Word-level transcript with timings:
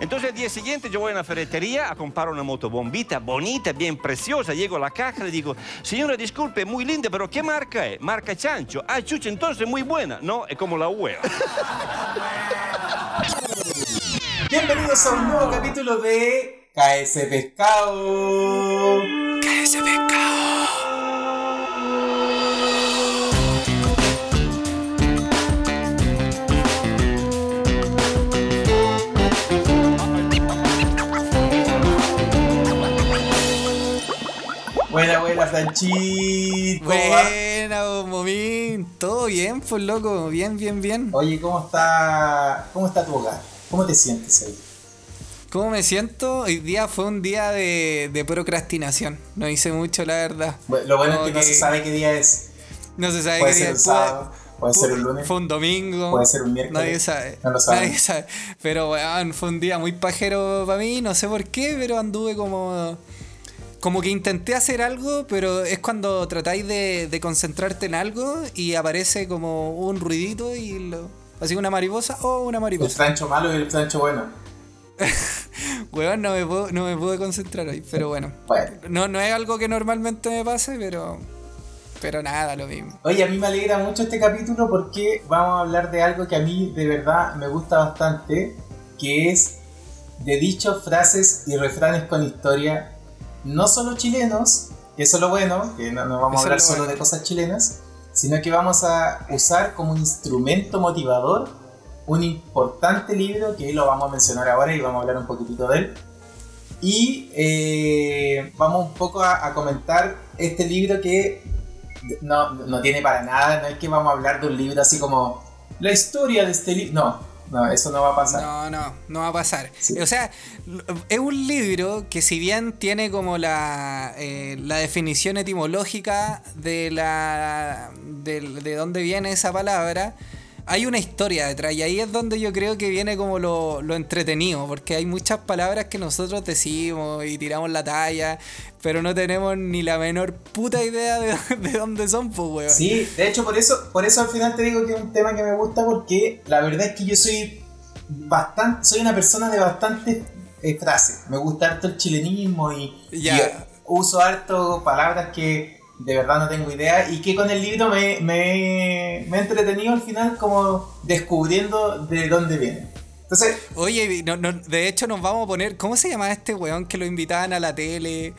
Entonces 0.00 0.30
el 0.30 0.36
día 0.36 0.48
siguiente 0.48 0.90
yo 0.90 1.00
voy 1.00 1.10
a 1.10 1.14
una 1.14 1.24
ferretería 1.24 1.90
a 1.90 1.94
comprar 1.94 2.28
una 2.28 2.42
motobombita 2.42 3.18
bonita, 3.18 3.72
bien 3.72 3.96
preciosa. 3.96 4.52
Llego 4.52 4.76
a 4.76 4.80
la 4.80 4.90
caja 4.90 5.22
y 5.22 5.24
le 5.24 5.30
digo, 5.30 5.56
señora, 5.82 6.16
disculpe, 6.16 6.64
muy 6.64 6.84
linda, 6.84 7.08
pero 7.10 7.30
¿qué 7.30 7.42
marca 7.42 7.86
es? 7.86 8.00
Marca 8.00 8.36
Chancho. 8.36 8.84
Ah, 8.86 9.00
chucha, 9.02 9.28
entonces 9.28 9.66
muy 9.66 9.82
buena. 9.82 10.18
No, 10.20 10.46
es 10.46 10.56
como 10.56 10.76
la 10.76 10.88
hueva. 10.88 11.22
Bienvenidos 14.50 15.06
a 15.06 15.12
un 15.12 15.28
nuevo 15.28 15.50
capítulo 15.50 15.96
de 15.98 16.68
KS 16.74 17.26
Pescado. 17.28 19.00
KS 19.40 19.76
Pescado. 19.76 20.65
Buena, 36.82 36.82
buena, 36.82 38.02
Momín. 38.06 38.86
Todo 38.98 39.26
bien, 39.26 39.60
pues 39.60 39.82
loco. 39.82 40.28
Bien, 40.28 40.56
bien, 40.56 40.80
bien. 40.80 41.10
Oye, 41.12 41.40
¿cómo 41.40 41.64
está, 41.66 42.68
cómo 42.72 42.86
está 42.86 43.04
tu 43.04 43.14
hogar? 43.14 43.40
¿Cómo 43.70 43.84
te 43.86 43.94
sientes 43.94 44.42
ahí? 44.42 44.58
¿Cómo 45.50 45.70
me 45.70 45.82
siento? 45.82 46.40
Hoy 46.40 46.58
día 46.58 46.88
fue 46.88 47.06
un 47.06 47.22
día 47.22 47.50
de, 47.50 48.10
de 48.12 48.24
procrastinación. 48.24 49.18
No 49.36 49.48
hice 49.48 49.72
mucho, 49.72 50.04
la 50.04 50.14
verdad. 50.14 50.56
Bueno, 50.68 50.86
lo 50.88 50.96
bueno 50.98 51.14
Como 51.16 51.26
es 51.28 51.32
que, 51.32 51.38
no 51.38 51.44
se 51.44 51.54
sabe 51.54 51.82
qué 51.82 51.90
día 51.90 52.12
es. 52.12 52.50
No 52.96 53.10
se 53.10 53.22
sabe 53.22 53.40
Puede 53.40 53.52
qué 53.52 53.58
ser 53.58 53.68
día 53.68 53.76
sábado, 53.76 54.32
puede 54.58 54.74
ser 54.74 54.92
un 54.92 55.02
lunes, 55.02 55.26
Fue 55.26 55.36
un 55.36 55.48
domingo. 55.48 56.10
puede 56.10 56.26
ser 56.26 56.42
un 56.42 56.52
miércoles. 56.52 56.82
Nadie 56.82 56.98
sabe. 57.00 57.38
No 57.42 57.50
lo 57.50 57.60
sabe. 57.60 57.80
Nadie 57.80 57.98
sabe. 57.98 58.26
Pero, 58.60 58.90
weón, 58.90 59.32
fue 59.34 59.48
un 59.50 59.60
día 59.60 59.78
muy 59.78 59.92
pajero 59.92 60.64
para 60.66 60.78
mí. 60.78 61.00
No 61.00 61.14
sé 61.14 61.28
por 61.28 61.44
qué, 61.44 61.76
pero 61.78 61.98
anduve 61.98 62.34
como. 62.36 62.96
Como 63.86 64.00
que 64.00 64.08
intenté 64.08 64.56
hacer 64.56 64.82
algo, 64.82 65.28
pero 65.28 65.62
es 65.62 65.78
cuando 65.78 66.26
tratáis 66.26 66.66
de, 66.66 67.06
de 67.08 67.20
concentrarte 67.20 67.86
en 67.86 67.94
algo 67.94 68.42
y 68.52 68.74
aparece 68.74 69.28
como 69.28 69.78
un 69.78 70.00
ruidito 70.00 70.56
y 70.56 70.76
lo. 70.90 71.08
Así 71.40 71.54
una 71.54 71.70
mariposa 71.70 72.18
o 72.22 72.40
una 72.40 72.58
El 72.58 72.62
mariposa. 72.62 72.96
Francho 72.96 73.28
malo 73.28 73.52
y 73.52 73.54
el 73.54 73.70
Francho 73.70 74.00
bueno. 74.00 74.24
Weón, 75.92 76.20
no 76.20 76.32
me, 76.32 76.44
puedo, 76.44 76.72
no 76.72 76.84
me 76.84 76.96
pude 76.96 77.16
concentrar 77.16 77.68
hoy, 77.68 77.80
pero 77.88 78.08
bueno. 78.08 78.32
Bueno. 78.48 78.72
No, 78.88 79.06
no 79.06 79.20
es 79.20 79.32
algo 79.32 79.56
que 79.56 79.68
normalmente 79.68 80.30
me 80.30 80.44
pase, 80.44 80.76
pero. 80.80 81.20
Pero 82.00 82.24
nada, 82.24 82.56
lo 82.56 82.66
mismo. 82.66 82.98
Oye, 83.04 83.22
a 83.22 83.28
mí 83.28 83.38
me 83.38 83.46
alegra 83.46 83.78
mucho 83.78 84.02
este 84.02 84.18
capítulo 84.18 84.68
porque 84.68 85.22
vamos 85.28 85.58
a 85.58 85.60
hablar 85.60 85.92
de 85.92 86.02
algo 86.02 86.26
que 86.26 86.34
a 86.34 86.40
mí 86.40 86.72
de 86.74 86.88
verdad 86.88 87.36
me 87.36 87.46
gusta 87.46 87.78
bastante, 87.78 88.56
que 88.98 89.30
es 89.30 89.58
de 90.24 90.40
dichos, 90.40 90.82
frases 90.82 91.44
y 91.46 91.56
refranes 91.56 92.02
con 92.08 92.24
historia, 92.24 92.95
no 93.46 93.68
solo 93.68 93.96
chilenos, 93.96 94.68
que 94.96 95.04
eso 95.04 95.16
es 95.16 95.20
lo 95.20 95.28
bueno, 95.28 95.76
que 95.76 95.92
no, 95.92 96.04
no 96.04 96.20
vamos 96.20 96.34
Eso 96.34 96.40
a 96.40 96.44
hablar 96.44 96.60
solo 96.60 96.78
bueno. 96.78 96.92
de 96.92 96.98
cosas 96.98 97.22
chilenas, 97.22 97.80
sino 98.12 98.40
que 98.42 98.50
vamos 98.50 98.84
a 98.84 99.26
usar 99.30 99.74
como 99.74 99.92
un 99.92 99.98
instrumento 99.98 100.80
motivador 100.80 101.48
un 102.06 102.22
importante 102.22 103.14
libro 103.16 103.56
que 103.56 103.72
lo 103.72 103.86
vamos 103.86 104.08
a 104.08 104.12
mencionar 104.12 104.48
ahora 104.48 104.74
y 104.74 104.80
vamos 104.80 104.98
a 104.98 105.02
hablar 105.02 105.16
un 105.16 105.26
poquitito 105.26 105.66
de 105.68 105.78
él. 105.78 105.94
Y 106.80 107.30
eh, 107.34 108.52
vamos 108.56 108.88
un 108.88 108.94
poco 108.94 109.22
a, 109.22 109.46
a 109.46 109.54
comentar 109.54 110.16
este 110.38 110.66
libro 110.66 111.00
que 111.00 111.42
no, 112.20 112.54
no 112.54 112.80
tiene 112.80 113.02
para 113.02 113.22
nada, 113.22 113.62
no 113.62 113.66
es 113.68 113.78
que 113.78 113.88
vamos 113.88 114.08
a 114.10 114.12
hablar 114.12 114.40
de 114.40 114.46
un 114.46 114.56
libro 114.56 114.80
así 114.80 114.98
como 114.98 115.42
la 115.80 115.90
historia 115.90 116.44
de 116.44 116.52
este 116.52 116.74
libro. 116.74 116.94
No, 116.94 117.18
no, 117.50 117.70
eso 117.70 117.90
no 117.90 118.02
va 118.02 118.12
a 118.12 118.16
pasar. 118.16 118.42
No, 118.42 118.70
no, 118.70 118.92
no 119.08 119.20
va 119.20 119.28
a 119.28 119.32
pasar. 119.32 119.70
Sí. 119.78 119.98
O 120.00 120.06
sea, 120.06 120.30
es 121.08 121.18
un 121.18 121.46
libro 121.46 122.06
que 122.10 122.22
si 122.22 122.38
bien 122.38 122.72
tiene 122.72 123.10
como 123.10 123.38
la, 123.38 124.14
eh, 124.16 124.56
la 124.60 124.76
definición 124.76 125.36
etimológica 125.36 126.42
de 126.54 126.90
la 126.90 127.90
de, 128.04 128.40
de 128.40 128.74
dónde 128.74 129.02
viene 129.02 129.32
esa 129.32 129.52
palabra, 129.52 130.14
hay 130.68 130.84
una 130.84 130.98
historia 130.98 131.46
detrás 131.46 131.72
y 131.72 131.82
ahí 131.82 132.00
es 132.00 132.10
donde 132.10 132.40
yo 132.40 132.52
creo 132.52 132.76
que 132.76 132.90
viene 132.90 133.16
como 133.16 133.38
lo, 133.38 133.80
lo 133.82 133.94
entretenido, 133.94 134.66
porque 134.66 134.96
hay 134.96 135.06
muchas 135.06 135.38
palabras 135.38 135.84
que 135.86 135.96
nosotros 135.98 136.44
decimos 136.44 137.24
y 137.24 137.38
tiramos 137.38 137.70
la 137.70 137.84
talla, 137.84 138.40
pero 138.82 139.00
no 139.00 139.14
tenemos 139.14 139.56
ni 139.56 139.82
la 139.82 139.96
menor 139.96 140.34
puta 140.34 140.82
idea 140.82 141.20
de, 141.20 141.36
de 141.60 141.78
dónde 141.78 142.08
son, 142.08 142.30
pues, 142.30 142.48
weón. 142.48 142.70
Sí, 142.70 143.08
de 143.16 143.28
hecho 143.28 143.44
por 143.44 143.56
eso, 143.56 143.90
por 143.92 144.04
eso 144.04 144.20
al 144.20 144.28
final 144.28 144.56
te 144.56 144.62
digo 144.62 144.84
que 144.84 144.94
es 144.94 145.00
un 145.00 145.12
tema 145.12 145.36
que 145.36 145.44
me 145.44 145.54
gusta 145.54 145.84
porque 145.84 146.42
la 146.46 146.60
verdad 146.60 146.88
es 146.88 146.96
que 146.96 147.04
yo 147.04 147.14
soy 147.14 147.62
bastante, 148.08 148.84
soy 148.84 149.00
una 149.00 149.14
persona 149.14 149.48
de 149.48 149.60
bastantes 149.60 150.18
eh, 150.62 150.76
frases. 150.78 151.20
Me 151.28 151.36
gusta 151.36 151.66
harto 151.66 151.86
el 151.86 151.96
chilenismo 151.96 152.72
y 152.72 152.92
uso 153.84 154.20
harto 154.20 154.82
palabras 154.82 155.28
que 155.32 155.75
de 155.98 156.16
verdad 156.16 156.38
no 156.40 156.48
tengo 156.48 156.70
idea 156.70 157.08
y 157.10 157.20
que 157.22 157.34
con 157.34 157.50
el 157.50 157.62
libro 157.62 157.88
me, 157.88 158.20
me, 158.20 159.24
me 159.28 159.38
he 159.38 159.40
entretenido 159.40 159.92
al 159.94 160.02
final 160.02 160.36
como 160.36 160.94
descubriendo 161.02 162.06
de 162.06 162.28
dónde 162.28 162.58
viene. 162.58 162.88
Entonces, 163.22 163.56
Oye, 163.74 164.22
no- 164.24 164.36
no- 164.36 164.52
de 164.52 164.86
hecho 164.88 165.06
nos 165.06 165.20
vamos 165.20 165.44
a 165.44 165.46
poner, 165.48 165.76
¿cómo 165.76 165.96
se 165.96 166.08
llamaba 166.08 166.30
este 166.32 166.54
weón 166.54 166.86
que 166.86 166.96
lo 166.98 167.04
invitaban 167.06 167.52
a 167.52 167.60
la 167.60 167.74
tele? 167.74 168.34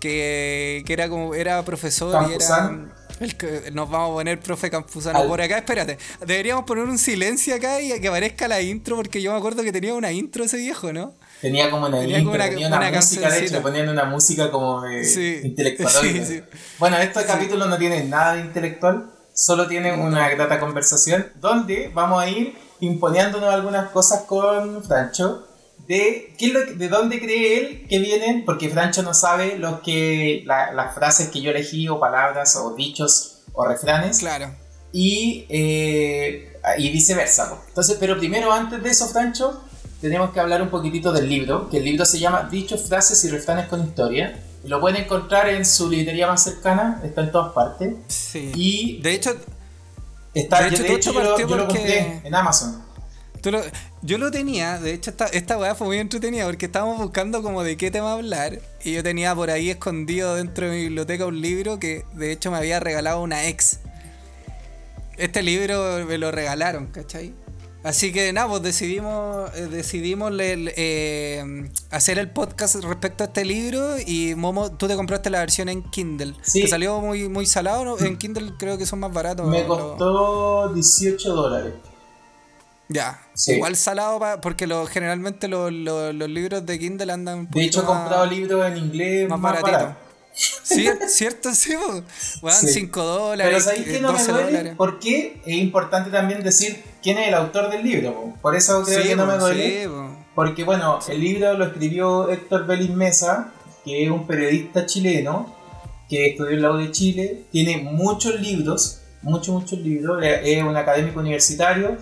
Que, 0.00 0.82
que 0.86 0.92
era 0.94 1.08
como, 1.10 1.34
era 1.34 1.62
profesor 1.64 2.12
y 2.22 2.34
era... 2.34 2.46
Campuzano. 2.46 2.88
el 3.20 3.74
nos 3.74 3.90
vamos 3.90 4.10
a 4.10 4.14
poner 4.14 4.40
profe 4.40 4.70
Campuzano 4.70 5.18
Al- 5.18 5.28
por 5.28 5.42
acá, 5.42 5.58
espérate. 5.58 5.98
Deberíamos 6.26 6.64
poner 6.64 6.84
un 6.84 6.96
silencio 6.96 7.54
acá 7.54 7.82
y 7.82 8.00
que 8.00 8.08
aparezca 8.08 8.48
la 8.48 8.62
intro, 8.62 8.96
porque 8.96 9.20
yo 9.20 9.32
me 9.32 9.36
acuerdo 9.38 9.62
que 9.62 9.72
tenía 9.72 9.92
una 9.92 10.10
intro 10.10 10.44
ese 10.44 10.56
viejo, 10.56 10.90
¿no? 10.92 11.12
Tenía 11.40 11.70
como 11.70 11.86
una, 11.86 12.00
Tenía 12.00 12.18
intro, 12.18 12.34
una- 12.34 12.48
tenía 12.48 12.66
una, 12.68 12.76
una 12.78 12.90
música, 12.92 13.30
de 13.30 13.44
hecho, 13.46 13.62
ponían 13.62 13.88
una 13.88 14.04
música 14.04 14.50
como 14.50 14.82
de 14.82 15.04
Sí, 15.04 15.40
intelectual. 15.44 15.92
sí, 16.00 16.24
sí. 16.24 16.42
Bueno, 16.78 16.96
este 16.98 17.24
capítulo 17.24 17.66
no 17.66 17.78
tiene 17.78 18.04
nada 18.04 18.34
de 18.34 18.40
intelectual, 18.40 19.10
solo 19.34 19.66
tiene 19.68 19.92
una 19.94 20.28
grata 20.28 20.60
conversación 20.60 21.26
donde 21.40 21.90
vamos 21.94 22.22
a 22.22 22.28
ir 22.28 22.54
imponiéndonos 22.80 23.52
algunas 23.52 23.90
cosas 23.90 24.22
con 24.22 24.82
Francho 24.84 25.46
de 25.86 26.34
qué 26.38 26.46
es 26.46 26.52
lo 26.52 26.64
de 26.66 26.88
dónde 26.88 27.18
cree 27.20 27.58
él 27.58 27.86
que 27.88 27.98
vienen, 27.98 28.44
porque 28.44 28.68
Francho 28.68 29.02
no 29.02 29.12
sabe 29.14 29.58
lo 29.58 29.82
que 29.82 30.42
la- 30.46 30.72
las 30.72 30.94
frases 30.94 31.28
que 31.30 31.40
yo 31.40 31.50
elegí 31.50 31.88
o 31.88 31.98
palabras 31.98 32.54
o 32.56 32.74
dichos 32.74 33.42
o 33.52 33.66
refranes 33.66 34.18
Claro. 34.20 34.54
y, 34.92 35.46
eh, 35.48 36.52
y 36.78 36.90
viceversa. 36.90 37.58
Entonces, 37.68 37.96
pero 37.98 38.16
primero, 38.18 38.52
antes 38.52 38.82
de 38.82 38.90
eso, 38.90 39.08
Francho, 39.08 39.64
tenemos 40.00 40.30
que 40.30 40.40
hablar 40.40 40.62
un 40.62 40.68
poquitito 40.70 41.12
del 41.12 41.28
libro, 41.28 41.68
que 41.68 41.78
el 41.78 41.84
libro 41.84 42.04
se 42.04 42.18
llama 42.18 42.48
Dichos, 42.50 42.88
frases 42.88 43.22
y 43.24 43.28
refranes 43.30 43.66
con 43.68 43.82
historia. 43.84 44.40
Lo 44.64 44.80
pueden 44.80 45.02
encontrar 45.04 45.48
en 45.48 45.64
su 45.64 45.88
librería 45.88 46.26
más 46.26 46.42
cercana, 46.42 47.00
está 47.04 47.22
en 47.22 47.32
todas 47.32 47.52
partes. 47.52 47.94
Sí. 48.08 48.52
Y 48.54 49.00
De 49.02 49.14
hecho, 49.14 49.34
está, 50.34 50.62
de 50.64 50.70
yo, 50.70 50.74
hecho, 50.76 50.82
de 50.82 50.88
todo 50.88 50.96
hecho, 50.98 51.12
yo, 51.12 51.22
lo- 51.22 51.38
yo 51.48 51.56
lo 51.56 51.66
compré 51.68 52.20
en 52.24 52.34
Amazon. 52.34 52.82
Tú 53.42 53.50
lo- 53.50 53.62
yo 54.02 54.18
lo 54.18 54.30
tenía, 54.30 54.78
de 54.78 54.92
hecho 54.92 55.08
esta, 55.10 55.24
esta 55.26 55.56
weá 55.56 55.74
fue 55.74 55.86
muy 55.86 55.98
entretenida 55.98 56.44
porque 56.44 56.66
estábamos 56.66 56.98
buscando 56.98 57.42
como 57.42 57.62
de 57.62 57.78
qué 57.78 57.90
tema 57.90 58.12
hablar 58.12 58.60
y 58.84 58.92
yo 58.92 59.02
tenía 59.02 59.34
por 59.34 59.48
ahí 59.50 59.70
escondido 59.70 60.34
dentro 60.34 60.66
de 60.66 60.72
mi 60.76 60.82
biblioteca 60.82 61.24
un 61.24 61.40
libro 61.40 61.78
que 61.78 62.04
de 62.12 62.32
hecho 62.32 62.50
me 62.50 62.58
había 62.58 62.80
regalado 62.80 63.22
una 63.22 63.46
ex. 63.48 63.78
Este 65.16 65.42
libro 65.42 66.04
me 66.06 66.18
lo 66.18 66.30
regalaron, 66.30 66.88
¿cachai? 66.88 67.32
Así 67.82 68.12
que 68.12 68.30
nada, 68.34 68.46
pues 68.48 68.62
decidimos, 68.62 69.50
eh, 69.56 69.62
decidimos 69.70 70.30
le- 70.32 70.56
le- 70.56 70.74
eh, 70.76 71.70
hacer 71.90 72.18
el 72.18 72.28
podcast 72.30 72.74
respecto 72.76 73.24
a 73.24 73.28
este 73.28 73.44
libro 73.46 73.96
y 74.06 74.34
Momo, 74.34 74.70
tú 74.72 74.86
te 74.86 74.96
compraste 74.96 75.30
la 75.30 75.38
versión 75.38 75.70
en 75.70 75.82
Kindle. 75.84 76.34
Sí. 76.42 76.62
Te 76.62 76.68
salió 76.68 77.00
muy, 77.00 77.30
muy 77.30 77.46
salado, 77.46 77.84
¿no? 77.86 77.98
En 77.98 78.18
Kindle 78.18 78.52
creo 78.58 78.76
que 78.76 78.84
son 78.84 78.98
más 78.98 79.12
baratos. 79.12 79.48
Me 79.48 79.64
costó 79.66 80.72
18 80.74 81.32
dólares. 81.34 81.72
Ya, 82.88 83.22
Sí. 83.34 83.52
igual 83.52 83.76
salado 83.76 84.18
pa- 84.18 84.40
porque 84.42 84.66
lo, 84.66 84.84
generalmente 84.86 85.48
los, 85.48 85.70
libros 85.72 86.66
de 86.66 86.78
Kindle 86.78 87.10
andan 87.12 87.38
un 87.40 87.50
De 87.50 87.62
hecho, 87.64 87.82
he 87.82 87.84
comprado 87.84 88.26
libros 88.26 88.66
en 88.66 88.76
inglés 88.76 89.28
más 89.28 89.38
más, 89.40 89.62
baratos. 89.62 89.94
Sí, 90.34 90.86
¿Cierto? 91.08 91.54
Sí, 91.54 91.74
po. 91.76 92.02
Weón, 92.42 92.58
Sí. 92.60 92.68
5 92.74 93.02
dólares, 93.02 93.52
Pero 93.54 93.64
¿sabéis 93.64 93.86
eh, 93.86 93.92
que 93.92 94.00
no 94.00 94.12
me 94.12 94.18
12 94.18 94.32
duele? 94.32 94.46
dólares. 94.48 94.74
Porque 94.76 95.40
es 95.46 95.56
importante 95.56 96.10
también 96.10 96.42
decir 96.42 96.82
quién 97.02 97.18
es 97.18 97.28
el 97.28 97.34
autor 97.34 97.70
del 97.70 97.82
libro. 97.82 98.14
po. 98.14 98.34
Por 98.42 98.56
eso 98.56 98.82
creo 98.82 99.02
Sí, 99.02 99.08
que 99.08 99.16
no 99.16 99.26
me 99.26 99.36
duele. 99.38 99.82
sí, 99.82 99.88
po. 99.88 100.10
Porque 100.34 100.64
bueno, 100.64 100.98
el 101.08 101.20
libro 101.20 101.54
lo 101.54 101.64
escribió 101.66 102.30
Héctor 102.30 102.66
Vélez 102.66 102.90
Mesa, 102.90 103.52
que 103.84 104.04
es 104.04 104.10
un 104.10 104.26
periodista 104.26 104.86
chileno 104.86 105.54
que 106.08 106.28
estudió 106.30 106.50
en 106.56 106.62
la 106.62 106.70
U 106.72 106.76
de 106.78 106.90
Chile, 106.90 107.44
tiene 107.52 107.78
muchos 107.78 108.40
libros, 108.40 109.00
muchos, 109.22 109.54
muchos 109.54 109.78
libros, 109.78 110.22
eh, 110.24 110.40
es 110.58 110.62
un 110.62 110.76
académico 110.76 111.20
universitario 111.20 111.96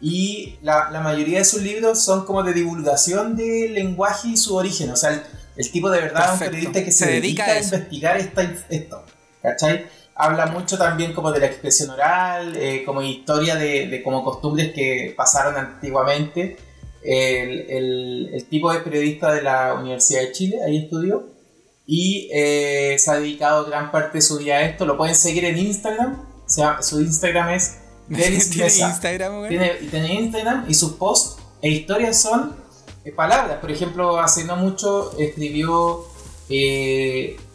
y 0.00 0.56
la, 0.62 0.90
la 0.92 1.00
mayoría 1.00 1.38
de 1.38 1.44
sus 1.44 1.62
libros 1.62 2.00
son 2.04 2.24
como 2.24 2.42
de 2.44 2.52
divulgación 2.52 3.34
del 3.36 3.74
lenguaje 3.74 4.28
y 4.28 4.36
su 4.36 4.54
origen, 4.54 4.90
o 4.90 4.96
sea, 4.96 5.10
el, 5.10 5.22
el 5.56 5.70
tipo 5.72 5.90
de 5.90 6.00
verdad 6.02 6.24
es 6.26 6.32
un 6.34 6.38
Perfecto. 6.38 6.50
periodista 6.52 6.84
que 6.84 6.92
se, 6.92 7.04
Se 7.04 7.10
dedica, 7.10 7.46
dedica 7.46 7.52
a 7.52 7.56
a 7.56 7.64
investigar 7.78 8.16
esta, 8.18 8.42
esto, 8.70 9.04
¿cachai? 9.42 9.86
Habla 10.20 10.46
mucho 10.46 10.76
también 10.76 11.12
como 11.12 11.30
de 11.30 11.38
la 11.40 11.46
expresión 11.46 11.90
oral, 11.90 12.56
eh, 12.56 12.82
como 12.84 13.00
historia 13.02 13.54
de, 13.54 13.86
de 13.86 14.02
como 14.02 14.24
costumbres 14.24 14.72
que 14.74 15.14
pasaron 15.16 15.56
antiguamente 15.56 16.56
El, 17.02 17.60
el- 17.70 18.30
el 18.34 18.44
tipo 18.46 18.72
es 18.72 18.80
periodista 18.82 19.32
de 19.32 19.42
la 19.42 19.74
Universidad 19.74 20.22
de 20.22 20.32
Chile, 20.32 20.56
ahí 20.66 20.78
estudió. 20.84 21.28
Y 21.86 22.28
eh, 22.34 22.96
se 22.98 23.10
ha 23.10 23.14
dedicado 23.14 23.64
gran 23.66 23.90
parte 23.92 24.18
de 24.18 24.22
su 24.22 24.36
vida 24.38 24.56
a 24.56 24.62
esto. 24.62 24.84
Lo 24.84 24.96
pueden 24.96 25.14
seguir 25.14 25.44
en 25.44 25.56
Instagram. 25.56 26.20
O 26.44 26.48
sea, 26.50 26.82
su 26.82 27.00
Instagram 27.00 27.50
es 27.50 27.78
Denis 28.08 28.50
¿Tiene 28.50 28.64
Mesa. 28.64 28.88
Instagram? 28.88 29.48
Tiene, 29.48 29.68
tiene 29.90 30.14
Instagram 30.14 30.64
y 30.68 30.74
sus 30.74 30.92
posts 30.94 31.40
e 31.62 31.68
historias 31.70 32.20
son 32.20 32.56
eh, 33.04 33.12
palabras. 33.12 33.58
Por 33.58 33.70
ejemplo, 33.70 34.18
hace 34.18 34.44
no 34.44 34.56
mucho 34.56 35.12
escribió 35.18 36.04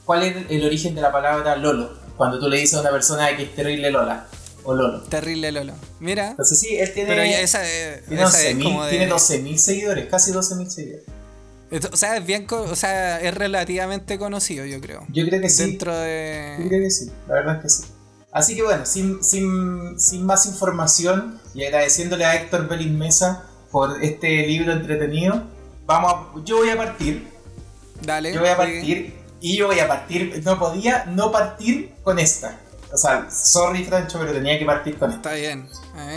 cuál 0.06 0.24
es 0.24 0.36
el 0.50 0.66
origen 0.66 0.96
de 0.96 1.02
la 1.02 1.12
palabra 1.12 1.56
Lolo. 1.58 2.02
Cuando 2.18 2.40
tú 2.40 2.50
le 2.50 2.60
dices 2.60 2.76
a 2.78 2.82
una 2.82 2.92
persona 2.92 3.36
que 3.36 3.44
es 3.44 3.56
terrible 3.56 3.90
Lola 3.92 4.28
o 4.64 4.74
Lolo. 4.74 5.02
Terrible 5.04 5.52
Lolo. 5.52 5.74
Mira. 6.00 6.32
Entonces 6.32 6.60
sí, 6.60 6.78
él 6.78 6.94
tiene, 6.94 7.10
Pero 7.10 7.22
esa, 7.24 7.62
tiene, 8.08 8.22
esa 8.24 8.42
es 8.48 8.56
11.000 8.56 8.64
como 8.64 8.84
de. 8.86 8.90
tiene 8.92 9.10
12.000 9.10 9.58
seguidores, 9.58 10.06
casi 10.08 10.32
12.000 10.32 10.70
seguidores. 10.70 11.06
O 11.92 11.98
sea, 11.98 12.18
es 12.18 12.26
bien, 12.26 12.46
o 12.52 12.76
sea, 12.76 13.20
es 13.20 13.34
relativamente 13.34 14.20
conocido, 14.20 14.64
yo 14.66 14.80
creo. 14.80 15.06
Yo 15.10 15.26
creo 15.28 15.42
que 15.42 15.50
sí. 15.50 15.64
Dentro 15.64 15.92
Yo 15.92 16.00
de. 16.00 16.66
creo 16.68 16.82
que 16.82 16.92
sí, 16.92 17.12
la 17.28 17.34
verdad 17.34 17.56
es 17.58 17.62
que 17.64 17.70
sí. 17.70 17.84
Así 18.32 18.56
que 18.56 18.64
bueno, 18.64 18.86
sin, 18.86 19.24
sin, 19.24 20.00
sin 20.00 20.24
más 20.26 20.46
información 20.46 21.40
y 21.56 21.64
agradeciéndole 21.66 22.26
a 22.26 22.36
Héctor 22.36 22.68
Belín 22.68 22.98
Mesa 22.98 23.46
por 23.72 24.04
este 24.04 24.46
libro 24.48 24.72
entretenido, 24.72 25.44
vamos 25.86 26.14
a- 26.14 26.46
yo 26.46 26.58
voy 26.58 26.70
a 26.70 26.78
partir, 26.78 27.28
Dale. 28.02 28.34
yo 28.34 28.40
voy 28.40 28.50
a 28.50 28.58
partir 28.58 29.14
y 29.44 29.58
yo 29.58 29.68
voy 29.68 29.78
a 29.80 29.90
partir, 29.90 30.42
no 30.46 30.58
podía 30.58 31.04
no 31.04 31.30
partir 31.30 31.94
con 32.02 32.18
esta. 32.18 32.58
O 32.94 32.98
sea, 32.98 33.30
sorry 33.30 33.84
Francho, 33.84 34.18
pero 34.18 34.32
tenía 34.32 34.58
que 34.58 34.64
partir 34.64 34.98
con 34.98 35.12
esta. 35.12 35.36
Está 35.36 35.54
bien. 35.54 35.68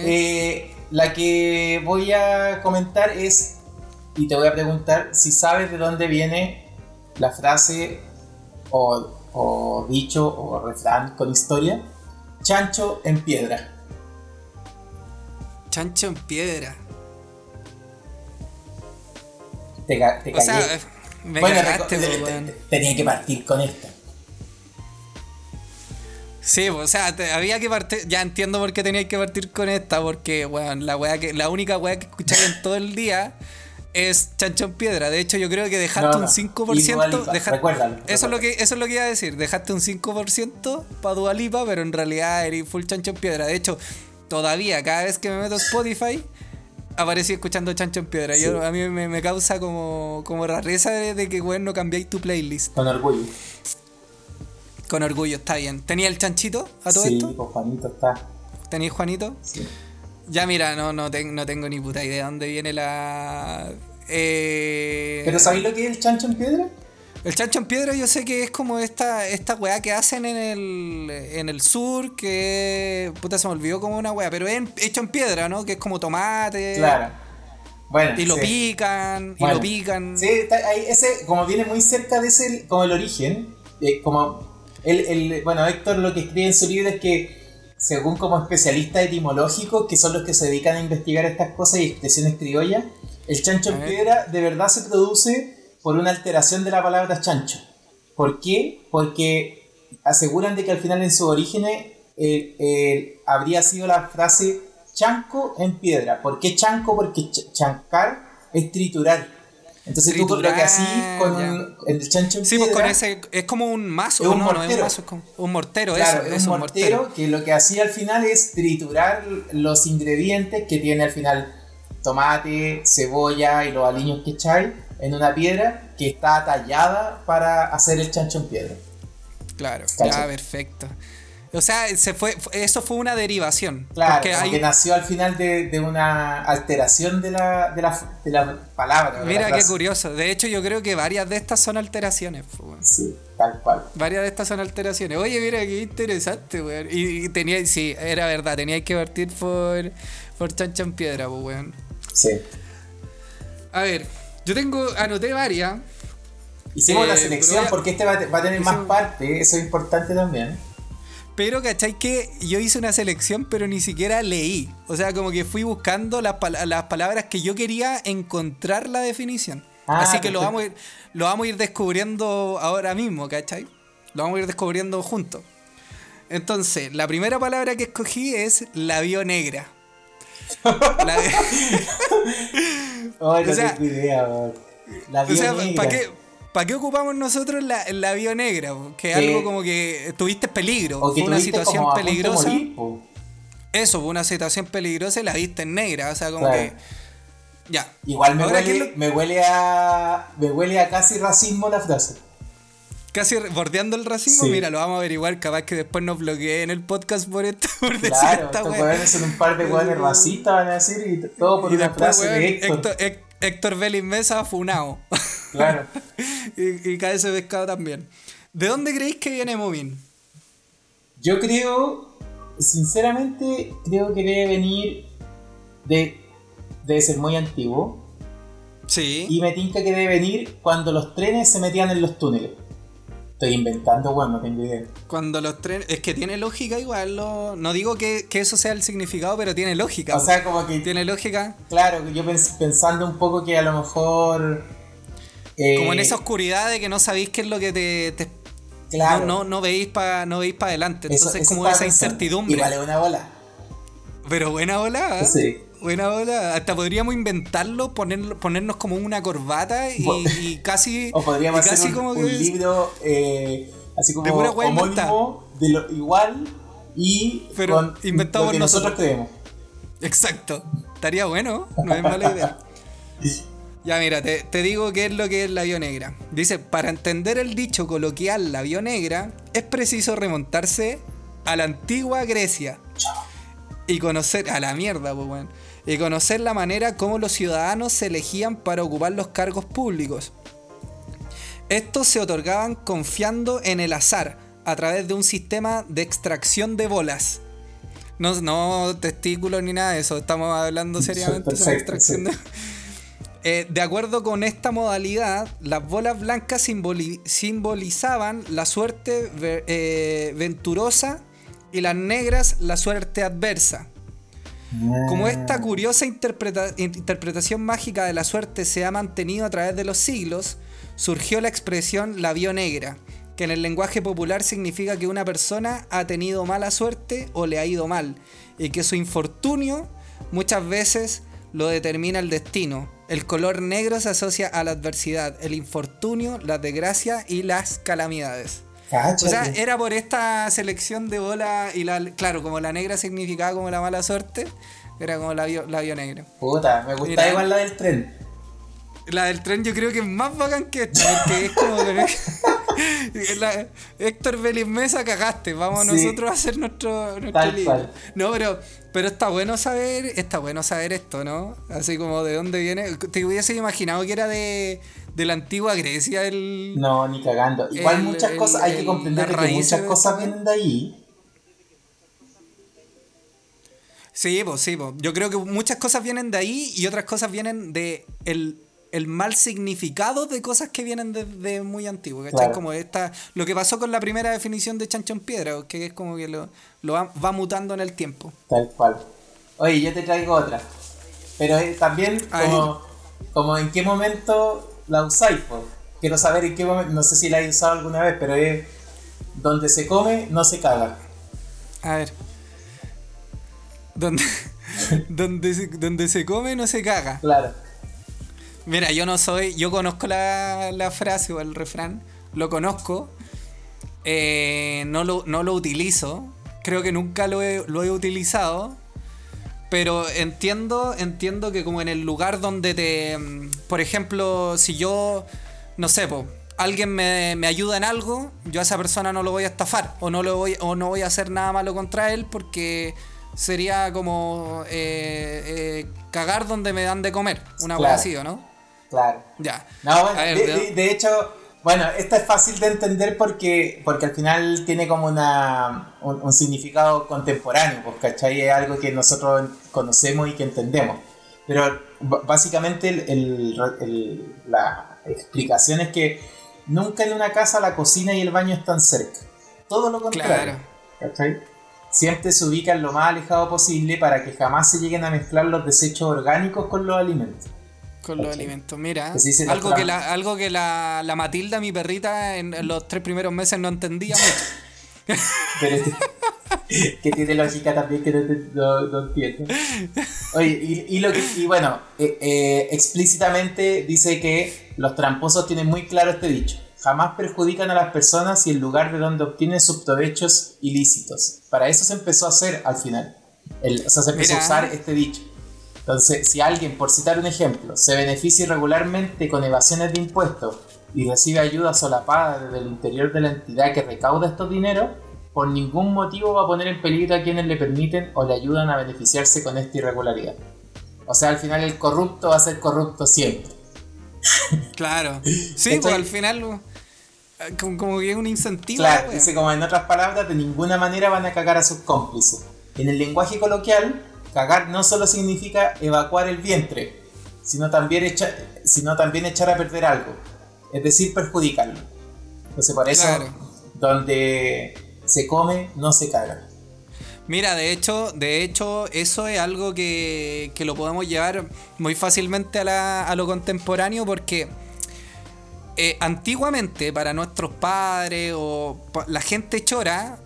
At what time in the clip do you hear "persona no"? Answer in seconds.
428.76-429.22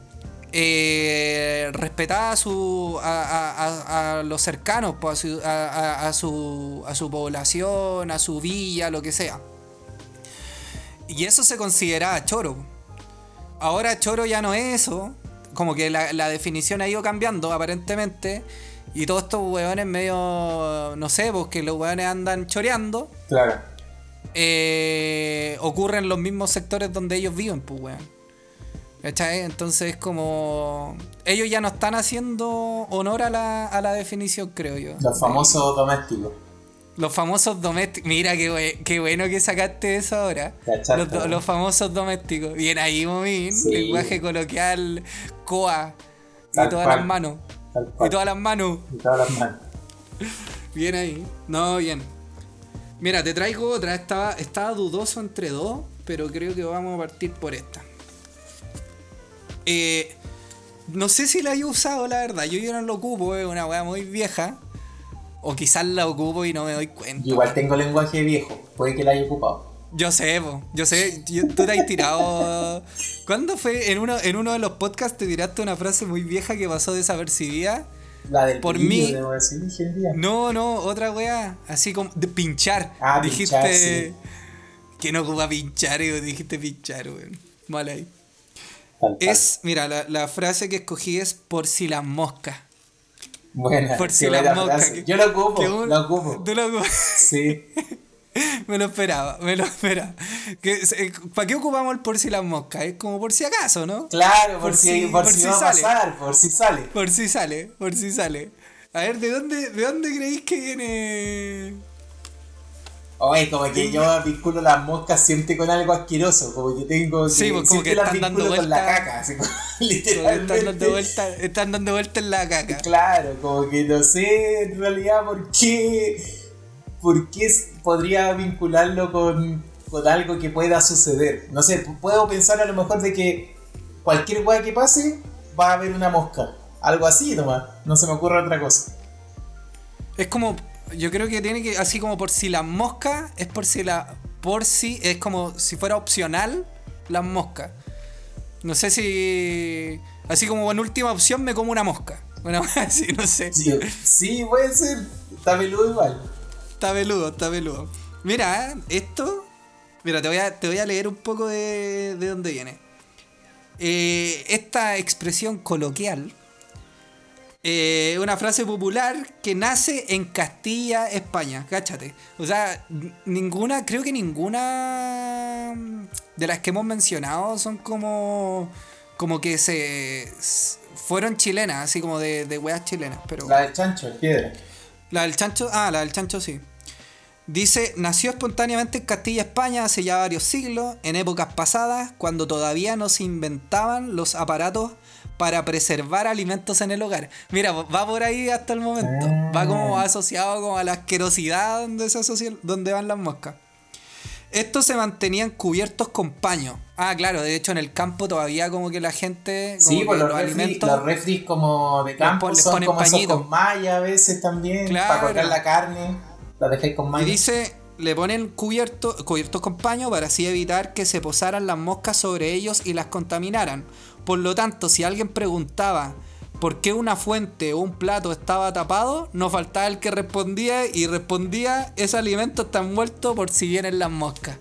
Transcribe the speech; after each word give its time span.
eh, 0.52 1.71
respetaba 1.73 2.33
a, 2.33 2.37
su, 2.37 2.99
a, 3.02 3.23
a- 3.50 4.19
a- 4.19 4.23
los 4.23 4.42
cercanos, 4.42 4.97
pues, 5.00 5.12
a, 5.12 5.16
su, 5.23 5.40
a- 5.45 6.12
su, 6.12 6.85
a 6.87 6.95
su 6.95 7.11
población, 7.11 8.11
a 8.11 8.19
su 8.19 8.40
villa, 8.40 8.90
lo 8.90 9.02
que 9.02 9.12
sea. 9.12 9.40
Y 11.09 11.25
eso 11.25 11.42
se 11.45 11.57
consideraba 11.57 12.25
choro. 12.25 12.57
Ahora 13.61 13.99
choro 13.99 14.26
ya 14.26 14.40
no 14.42 14.54
es 14.54 14.83
eso. 14.83 15.12
Como 15.54 15.75
que 15.75 15.90
la, 15.90 16.12
la 16.12 16.28
definición 16.28 16.80
ha 16.83 16.88
ido 16.88 17.02
cambiando 17.02 17.52
aparentemente. 17.52 18.42
Y 18.95 19.07
todos 19.07 19.25
estos 19.25 19.40
hueones 19.42 19.87
medio, 19.87 20.95
no 20.97 21.09
sé, 21.09 21.30
porque 21.33 21.62
los 21.62 21.76
hueones 21.76 22.07
andan 22.07 22.47
choreando. 22.47 23.11
Claro. 23.28 23.54
eh, 24.35 25.57
ocurre 25.61 25.99
en 25.99 26.09
los 26.09 26.19
mismos 26.19 26.50
sectores 26.50 26.92
donde 26.92 27.16
ellos 27.16 27.35
viven, 27.35 27.61
pues 27.61 27.80
weón. 27.80 28.20
¿Cachai? 29.02 29.40
Entonces 29.40 29.97
como... 29.97 30.97
Ellos 31.25 31.49
ya 31.49 31.61
no 31.61 31.69
están 31.69 31.95
haciendo 31.95 32.49
honor 32.90 33.23
a 33.23 33.30
la, 33.30 33.66
a 33.66 33.80
la 33.80 33.92
definición, 33.92 34.50
creo 34.54 34.76
yo. 34.78 34.92
Los 35.00 35.19
famosos 35.19 35.75
domésticos. 35.76 36.33
Los 36.97 37.14
famosos 37.14 37.62
domésticos. 37.62 38.07
Mira 38.09 38.37
qué, 38.37 38.80
qué 38.85 39.00
bueno 39.00 39.25
que 39.25 39.40
sacaste 39.40 39.97
eso 39.97 40.16
ahora. 40.16 40.52
Los, 40.97 41.11
do- 41.11 41.21
¿no? 41.21 41.26
los 41.28 41.45
famosos 41.45 41.95
domésticos. 41.95 42.52
Bien 42.54 42.78
ahí, 42.78 43.07
Momín. 43.07 43.54
Sí. 43.54 43.71
Lenguaje 43.71 44.21
coloquial, 44.21 45.02
coa. 45.47 45.95
Y 46.52 46.69
todas 46.69 46.85
cual. 46.85 46.97
las 46.99 47.07
manos. 47.07 47.37
Y 48.04 48.11
todas 48.11 48.26
las 48.26 48.37
manos. 48.37 48.78
Y 48.92 48.97
todas 48.99 49.19
las 49.19 49.38
manos. 49.38 49.61
Bien 50.75 50.95
ahí. 50.95 51.26
No, 51.49 51.76
bien. 51.78 52.02
Mira, 53.00 53.25
te 53.25 53.33
traigo 53.33 53.71
otra. 53.71 53.95
Estaba, 53.95 54.33
estaba 54.33 54.73
dudoso 54.75 55.21
entre 55.21 55.49
dos, 55.49 55.80
pero 56.04 56.28
creo 56.28 56.54
que 56.54 56.62
vamos 56.64 56.95
a 56.97 56.99
partir 57.09 57.33
por 57.33 57.54
esta. 57.54 57.80
Eh, 59.73 60.17
no 60.93 61.09
sé 61.09 61.29
si 61.29 61.43
la 61.43 61.55
he 61.55 61.65
usado, 61.65 62.09
la 62.09 62.19
verdad. 62.19 62.45
Yo 62.45 62.59
ya 62.59 62.73
no 62.73 62.83
lo 62.83 62.95
ocupo, 62.95 63.37
es 63.37 63.47
una 63.47 63.67
weá 63.67 63.85
muy 63.85 64.03
vieja. 64.03 64.59
O 65.43 65.55
quizás 65.55 65.87
la 65.87 66.07
ocupo 66.07 66.45
y 66.45 66.53
no 66.53 66.65
me 66.65 66.73
doy 66.73 66.89
cuenta. 66.89 67.25
Yo 67.25 67.33
igual 67.35 67.55
tengo 67.55 67.77
lenguaje 67.77 68.23
viejo. 68.23 68.61
Puede 68.77 68.95
que 68.97 69.05
la 69.05 69.12
haya 69.12 69.25
ocupado. 69.25 69.71
Yo 69.93 70.12
sé, 70.12 70.41
po, 70.41 70.62
yo 70.75 70.87
sé, 70.87 71.25
yo- 71.29 71.49
tú 71.49 71.65
te 71.67 71.73
has 71.73 71.87
tirado. 71.87 72.83
¿Cuándo 73.27 73.57
fue? 73.57 73.91
En 73.93 73.99
uno, 73.99 74.19
en 74.21 74.37
uno 74.37 74.53
de 74.53 74.59
los 74.59 74.73
podcasts 74.73 75.17
te 75.19 75.27
tiraste 75.27 75.62
una 75.62 75.77
frase 75.77 76.05
muy 76.07 76.23
vieja 76.23 76.57
que 76.57 76.69
pasó 76.69 76.93
desapercibida. 76.93 77.87
La 78.29 78.47
del 78.47 78.61
Por 78.61 78.79
mí-. 78.79 79.12
No, 80.15 80.53
no, 80.53 80.75
otra 80.75 81.11
weá. 81.11 81.57
Así 81.69 81.93
como 81.93 82.11
de 82.15 82.29
pinchar. 82.29 82.93
Ah, 83.00 83.21
dijiste 83.23 83.57
pinchar, 83.57 83.75
sí. 83.75 84.12
que 84.99 85.12
no 85.12 85.23
ocupa 85.23 85.49
pinchar 85.49 86.03
y 86.03 86.11
dijiste 86.21 86.59
pinchar, 86.59 87.09
weón. 87.09 87.39
Mal 87.69 87.89
ahí. 87.89 88.07
Es, 89.21 89.61
mira, 89.62 89.88
la, 89.88 90.04
la 90.09 90.28
frase 90.28 90.69
que 90.69 90.76
escogí 90.76 91.19
es 91.19 91.35
por 91.35 91.66
si 91.66 91.88
las 91.88 92.04
moscas. 92.04 92.57
Buena. 93.52 93.97
Por 93.97 94.11
si 94.11 94.28
las 94.30 94.54
moscas. 94.54 94.92
Yo 95.07 95.16
lo 95.16 95.30
ocupo, 95.30 95.62
un- 95.62 95.88
lo 95.88 96.00
ocupo. 96.02 96.42
Tú 96.45 96.54
lo 96.54 96.66
ocupas. 96.66 96.88
Sí. 97.19 97.64
Me 98.69 98.78
lo 98.78 98.85
esperaba, 98.85 99.38
me 99.42 99.57
lo 99.57 99.64
esperaba. 99.64 100.14
Que, 100.62 100.75
eh, 100.75 101.12
¿Para 101.35 101.49
qué 101.49 101.57
ocupamos 101.57 101.92
el 101.92 101.99
por 102.00 102.16
si 102.16 102.30
las 102.30 102.45
moscas? 102.45 102.85
Es 102.85 102.95
como 102.95 103.19
por 103.19 103.33
si 103.33 103.45
acaso, 103.45 103.87
¿no? 103.88 104.09
Claro, 104.09 104.52
por, 104.61 104.71
Por 104.71 104.76
si, 104.76 104.88
si- 105.00 105.07
por 105.09 105.25
por 105.25 105.33
si 105.33 105.40
si 105.40 105.47
va 105.47 105.52
a 105.57 105.59
sale. 105.59 105.83
pasar, 105.83 106.16
por 106.19 106.35
si 106.37 106.50
sale. 106.50 106.83
Por 106.83 107.11
si 107.11 107.28
sale, 107.28 107.66
por 107.76 107.92
si 107.97 108.12
sale. 108.12 108.50
A 108.92 109.00
ver, 109.00 109.19
¿de 109.19 109.30
dónde, 109.33 109.71
de 109.71 109.83
dónde 109.83 110.14
creéis 110.16 110.42
que 110.42 110.61
viene? 110.61 111.75
Como 113.49 113.73
que 113.73 113.90
yo 113.92 114.23
vinculo 114.25 114.61
las 114.61 114.85
moscas 114.85 115.25
siempre 115.25 115.56
con 115.56 115.70
algo 115.70 115.92
asqueroso, 115.92 116.52
como 116.54 116.76
que 116.76 116.85
tengo 116.85 117.26
que, 117.26 117.32
Sí, 117.32 117.50
pues, 117.52 117.68
como 117.68 117.82
siempre 117.82 117.90
que 117.90 117.97
las 117.97 118.06
están 118.06 118.20
dando 118.20 118.38
vinculo 118.40 118.60
con 118.60 118.69
la 118.71 118.76
vuelta- 118.76 118.95
caca, 119.04 119.21
así 119.21 119.36
como, 119.36 119.49
Están 119.80 119.88
literalmente. 119.88 120.65
dando 120.65 120.91
vueltas 120.91 121.28
están 121.41 121.73
dando 121.73 121.93
vuelta 121.93 122.21
en 122.21 122.30
la 122.30 122.49
caca. 122.49 122.76
Claro, 122.78 123.34
como 123.41 123.69
que 123.71 123.84
no 123.84 124.02
sé 124.02 124.62
en 124.65 124.78
realidad 124.78 125.25
por 125.25 125.50
qué, 125.52 126.23
por 127.00 127.30
qué 127.30 127.49
podría 127.82 128.32
vincularlo 128.34 129.10
con, 129.12 129.65
con 129.91 130.06
algo 130.08 130.38
que 130.38 130.50
pueda 130.50 130.80
suceder. 130.80 131.49
No 131.52 131.62
sé, 131.62 131.84
puedo 132.00 132.28
pensar 132.28 132.60
a 132.60 132.65
lo 132.67 132.75
mejor 132.75 133.00
de 133.00 133.12
que 133.12 133.56
cualquier 134.02 134.45
weá 134.47 134.62
que 134.62 134.73
pase 134.73 135.21
va 135.58 135.71
a 135.71 135.73
haber 135.75 135.93
una 135.93 136.08
mosca. 136.10 136.56
Algo 136.82 137.06
así 137.06 137.34
nomás, 137.36 137.65
no 137.84 137.95
se 137.97 138.06
me 138.06 138.12
ocurre 138.12 138.43
otra 138.43 138.58
cosa. 138.60 138.93
Es 140.17 140.26
como, 140.28 140.56
yo 140.97 141.11
creo 141.11 141.29
que 141.29 141.41
tiene 141.41 141.63
que, 141.63 141.79
así 141.79 142.00
como 142.00 142.17
por 142.17 142.31
si 142.31 142.49
las 142.49 142.65
moscas, 142.65 143.33
es 143.37 143.47
por 143.47 143.67
si 143.67 143.83
la, 143.83 144.17
por 144.41 144.65
si, 144.65 144.99
es 145.03 145.19
como 145.19 145.59
si 145.59 145.76
fuera 145.76 145.97
opcional 145.97 146.67
las 147.09 147.25
moscas. 147.25 147.71
No 148.63 148.75
sé 148.75 148.91
si, 148.91 150.00
así 150.29 150.47
como 150.47 150.71
en 150.71 150.81
última 150.81 151.13
opción 151.13 151.43
me 151.43 151.55
como 151.55 151.73
una 151.73 151.85
mosca. 151.85 152.23
Una 152.45 152.61
así, 152.76 153.13
no 153.13 153.26
sé. 153.26 153.53
Sí, 153.53 153.73
sí, 154.05 154.45
puede 154.49 154.75
ser, 154.75 154.99
está 155.37 155.59
peludo 155.59 155.91
igual. 155.91 156.23
Está 156.71 156.93
peludo, 156.93 157.29
está 157.29 157.50
peludo. 157.50 157.89
Mira, 158.25 158.75
esto. 158.89 159.47
Mira, 160.03 160.23
te 160.23 160.29
voy 160.29 160.39
a, 160.39 160.59
te 160.59 160.67
voy 160.67 160.79
a 160.79 160.87
leer 160.87 161.09
un 161.09 161.17
poco 161.17 161.47
de, 161.47 162.17
de 162.19 162.26
dónde 162.26 162.53
viene. 162.53 162.79
Eh, 163.79 164.45
esta 164.49 164.99
expresión 164.99 165.59
coloquial 165.59 166.35
eh, 167.62 168.16
una 168.20 168.38
frase 168.38 168.64
popular 168.64 169.34
que 169.42 169.54
nace 169.54 170.06
en 170.14 170.25
Castilla, 170.25 171.08
España. 171.08 171.66
Cáchate. 171.68 172.14
O 172.38 172.46
sea, 172.46 172.86
ninguna, 173.26 173.84
creo 173.84 174.02
que 174.02 174.12
ninguna 174.12 175.75
de 176.36 176.46
las 176.46 176.60
que 176.60 176.70
hemos 176.70 176.84
mencionado 176.84 177.58
son 177.58 177.76
como. 177.76 178.70
como 179.18 179.40
que 179.40 179.58
se. 179.58 180.32
fueron 180.94 181.36
chilenas, 181.36 181.84
así 181.84 182.00
como 182.00 182.18
de, 182.18 182.46
de 182.46 182.56
weas 182.56 182.84
chilenas. 182.84 183.18
Pero. 183.28 183.46
La 183.46 183.60
del 183.62 183.73
chancho, 183.75 184.18
piedra. 184.18 184.52
La 185.10 185.23
del 185.23 185.36
chancho, 185.36 185.68
ah, 185.73 185.90
la 185.90 186.00
del 186.00 186.12
chancho 186.12 186.40
sí. 186.40 186.60
Dice, 187.46 187.94
nació 187.96 188.30
espontáneamente 188.30 188.99
en 188.99 189.04
Castilla, 189.04 189.42
España, 189.42 189.84
hace 189.84 190.04
ya 190.04 190.18
varios 190.18 190.44
siglos, 190.44 190.96
en 191.02 191.16
épocas 191.16 191.52
pasadas, 191.54 192.12
cuando 192.16 192.46
todavía 192.46 192.94
no 192.94 193.08
se 193.08 193.25
inventaban 193.25 194.14
los 194.14 194.36
aparatos 194.36 194.92
para 195.41 195.65
preservar 195.65 196.26
alimentos 196.26 196.83
en 196.83 196.91
el 196.91 197.00
hogar. 197.00 197.31
Mira, 197.50 197.73
va 197.73 198.07
por 198.07 198.23
ahí 198.23 198.50
hasta 198.50 198.75
el 198.75 198.81
momento. 198.81 199.26
Va 199.57 199.65
como 199.67 199.99
asociado 199.99 200.61
como 200.61 200.76
a 200.76 200.85
la 200.85 200.93
asquerosidad 200.93 201.81
donde, 201.81 202.11
se 202.11 202.19
asocia, 202.19 202.53
donde 202.63 202.93
van 202.93 203.09
las 203.09 203.17
moscas. 203.17 203.55
Estos 204.50 204.85
se 204.85 204.95
mantenían 204.97 205.49
cubiertos 205.49 206.09
con 206.09 206.31
paño. 206.33 206.79
Ah, 206.99 207.15
claro, 207.17 207.41
de 207.41 207.55
hecho 207.55 207.73
en 207.73 207.79
el 207.79 207.91
campo 207.95 208.29
todavía 208.29 208.69
como 208.69 208.91
que 208.91 209.00
la 209.00 209.13
gente... 209.13 209.79
Como 209.79 209.89
Sí, 209.89 210.00
que 210.00 210.05
pues 210.05 210.19
los, 210.19 210.29
los 210.29 210.39
refri, 210.39 210.53
alimentos... 210.63 210.91
los 210.91 211.03
refris 211.05 211.45
como 211.45 212.05
de 212.05 212.17
campo 212.17 212.50
les 212.50 212.63
son 212.63 212.73
ponen 212.75 212.87
como 212.89 213.00
esos 213.00 213.26
con 213.26 213.49
malla 213.49 213.97
a 213.97 214.00
veces 214.00 214.43
también, 214.43 214.89
Claro. 214.89 215.09
para 215.09 215.21
cortar 215.23 215.45
la 215.47 215.63
carne, 215.63 216.17
la 216.59 216.69
dejáis 216.69 216.95
con 216.97 217.07
Y 217.07 217.11
malla. 217.11 217.25
dice, 217.25 217.75
le 217.97 218.15
ponen 218.17 218.49
cubierto, 218.49 219.15
cubiertos 219.25 219.61
con 219.61 219.76
paño 219.76 220.11
para 220.11 220.26
así 220.26 220.47
evitar 220.47 220.95
que 220.95 221.05
se 221.07 221.21
posaran 221.21 221.67
las 221.67 221.79
moscas 221.79 222.17
sobre 222.17 222.53
ellos 222.53 222.83
y 222.85 222.93
las 222.93 223.07
contaminaran. 223.07 223.85
Por 224.30 224.38
lo 224.38 224.54
tanto, 224.54 224.88
si 224.88 225.02
alguien 225.02 225.26
preguntaba 225.26 226.14
por 226.60 226.80
qué 226.80 226.93
una 226.93 227.16
fuente 227.16 227.73
o 227.73 227.78
un 227.78 227.90
plato 227.90 228.30
estaba 228.30 228.73
tapado, 228.73 229.28
no 229.32 229.50
faltaba 229.50 229.88
el 229.88 229.99
que 229.99 230.12
respondía 230.12 230.86
y 230.86 231.08
respondía, 231.08 231.93
ese 231.97 232.16
alimento 232.16 232.62
está 232.62 232.82
muerto 232.82 233.34
por 233.34 233.50
si 233.50 233.66
vienen 233.66 233.99
las 233.99 234.08
moscas. 234.08 234.56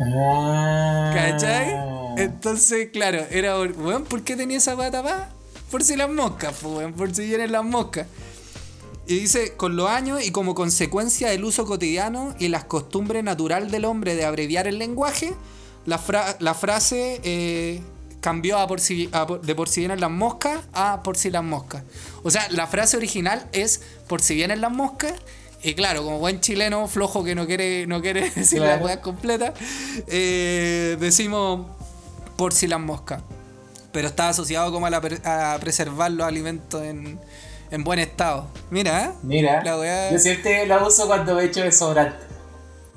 Ah. 0.00 1.12
¿Cachai? 1.14 1.72
Entonces, 2.20 2.88
claro, 2.92 3.20
era, 3.30 3.56
weón, 3.60 4.02
¿por 4.02 4.22
qué 4.22 4.34
tenía 4.34 4.56
esa 4.56 4.76
pata 4.76 4.90
tapada? 4.90 5.30
Por 5.70 5.84
si 5.84 5.94
las 5.94 6.10
moscas, 6.10 6.60
weón, 6.64 6.92
por 6.92 7.14
si 7.14 7.26
vienen 7.26 7.52
las 7.52 7.64
moscas. 7.64 8.08
Y 9.06 9.20
dice, 9.20 9.52
con 9.52 9.76
los 9.76 9.88
años 9.88 10.26
y 10.26 10.32
como 10.32 10.56
consecuencia 10.56 11.28
del 11.28 11.44
uso 11.44 11.64
cotidiano 11.64 12.34
y 12.40 12.48
las 12.48 12.64
costumbres 12.64 13.22
natural 13.22 13.70
del 13.70 13.84
hombre 13.84 14.16
de 14.16 14.24
abreviar 14.24 14.66
el 14.66 14.80
lenguaje, 14.80 15.32
la, 15.84 15.98
fra- 15.98 16.36
la 16.40 16.54
frase 16.54 17.20
eh, 17.22 17.80
cambió 18.20 18.58
a 18.58 18.66
por 18.66 18.80
si, 18.80 19.08
a 19.12 19.26
por- 19.26 19.40
de 19.42 19.54
por 19.54 19.68
si 19.68 19.80
vienen 19.80 20.00
las 20.00 20.10
moscas 20.10 20.60
a 20.72 21.02
por 21.02 21.16
si 21.16 21.30
las 21.30 21.44
moscas. 21.44 21.82
O 22.22 22.30
sea, 22.30 22.46
la 22.50 22.66
frase 22.66 22.96
original 22.96 23.46
es 23.52 23.80
por 24.08 24.20
si 24.22 24.34
vienen 24.34 24.60
las 24.60 24.72
moscas. 24.72 25.12
Y 25.62 25.74
claro, 25.74 26.04
como 26.04 26.18
buen 26.18 26.40
chileno 26.40 26.86
flojo 26.86 27.24
que 27.24 27.34
no 27.34 27.46
quiere, 27.46 27.86
no 27.86 28.00
quiere 28.00 28.30
decir 28.34 28.60
la 28.60 28.66
Claro. 28.66 28.84
weá 28.84 29.00
completa, 29.00 29.52
eh, 30.06 30.96
decimos 31.00 31.66
por 32.36 32.52
si 32.52 32.66
las 32.66 32.80
moscas. 32.80 33.22
Pero 33.92 34.08
está 34.08 34.28
asociado 34.28 34.70
como 34.72 34.86
a, 34.86 34.90
la 34.90 35.00
a 35.24 35.58
preservar 35.58 36.10
los 36.10 36.26
alimentos 36.26 36.82
en, 36.82 37.18
en 37.70 37.84
buen 37.84 37.98
estado. 37.98 38.46
Mira, 38.70 39.04
¿eh? 39.06 39.10
Mira, 39.22 39.62
La 39.64 39.76
weá- 39.78 40.12
yo 40.12 40.18
siempre 40.18 40.66
la 40.66 40.84
uso 40.86 41.06
cuando 41.06 41.40
he 41.40 41.46
hecho 41.46 41.62
desodorante. 41.62 42.24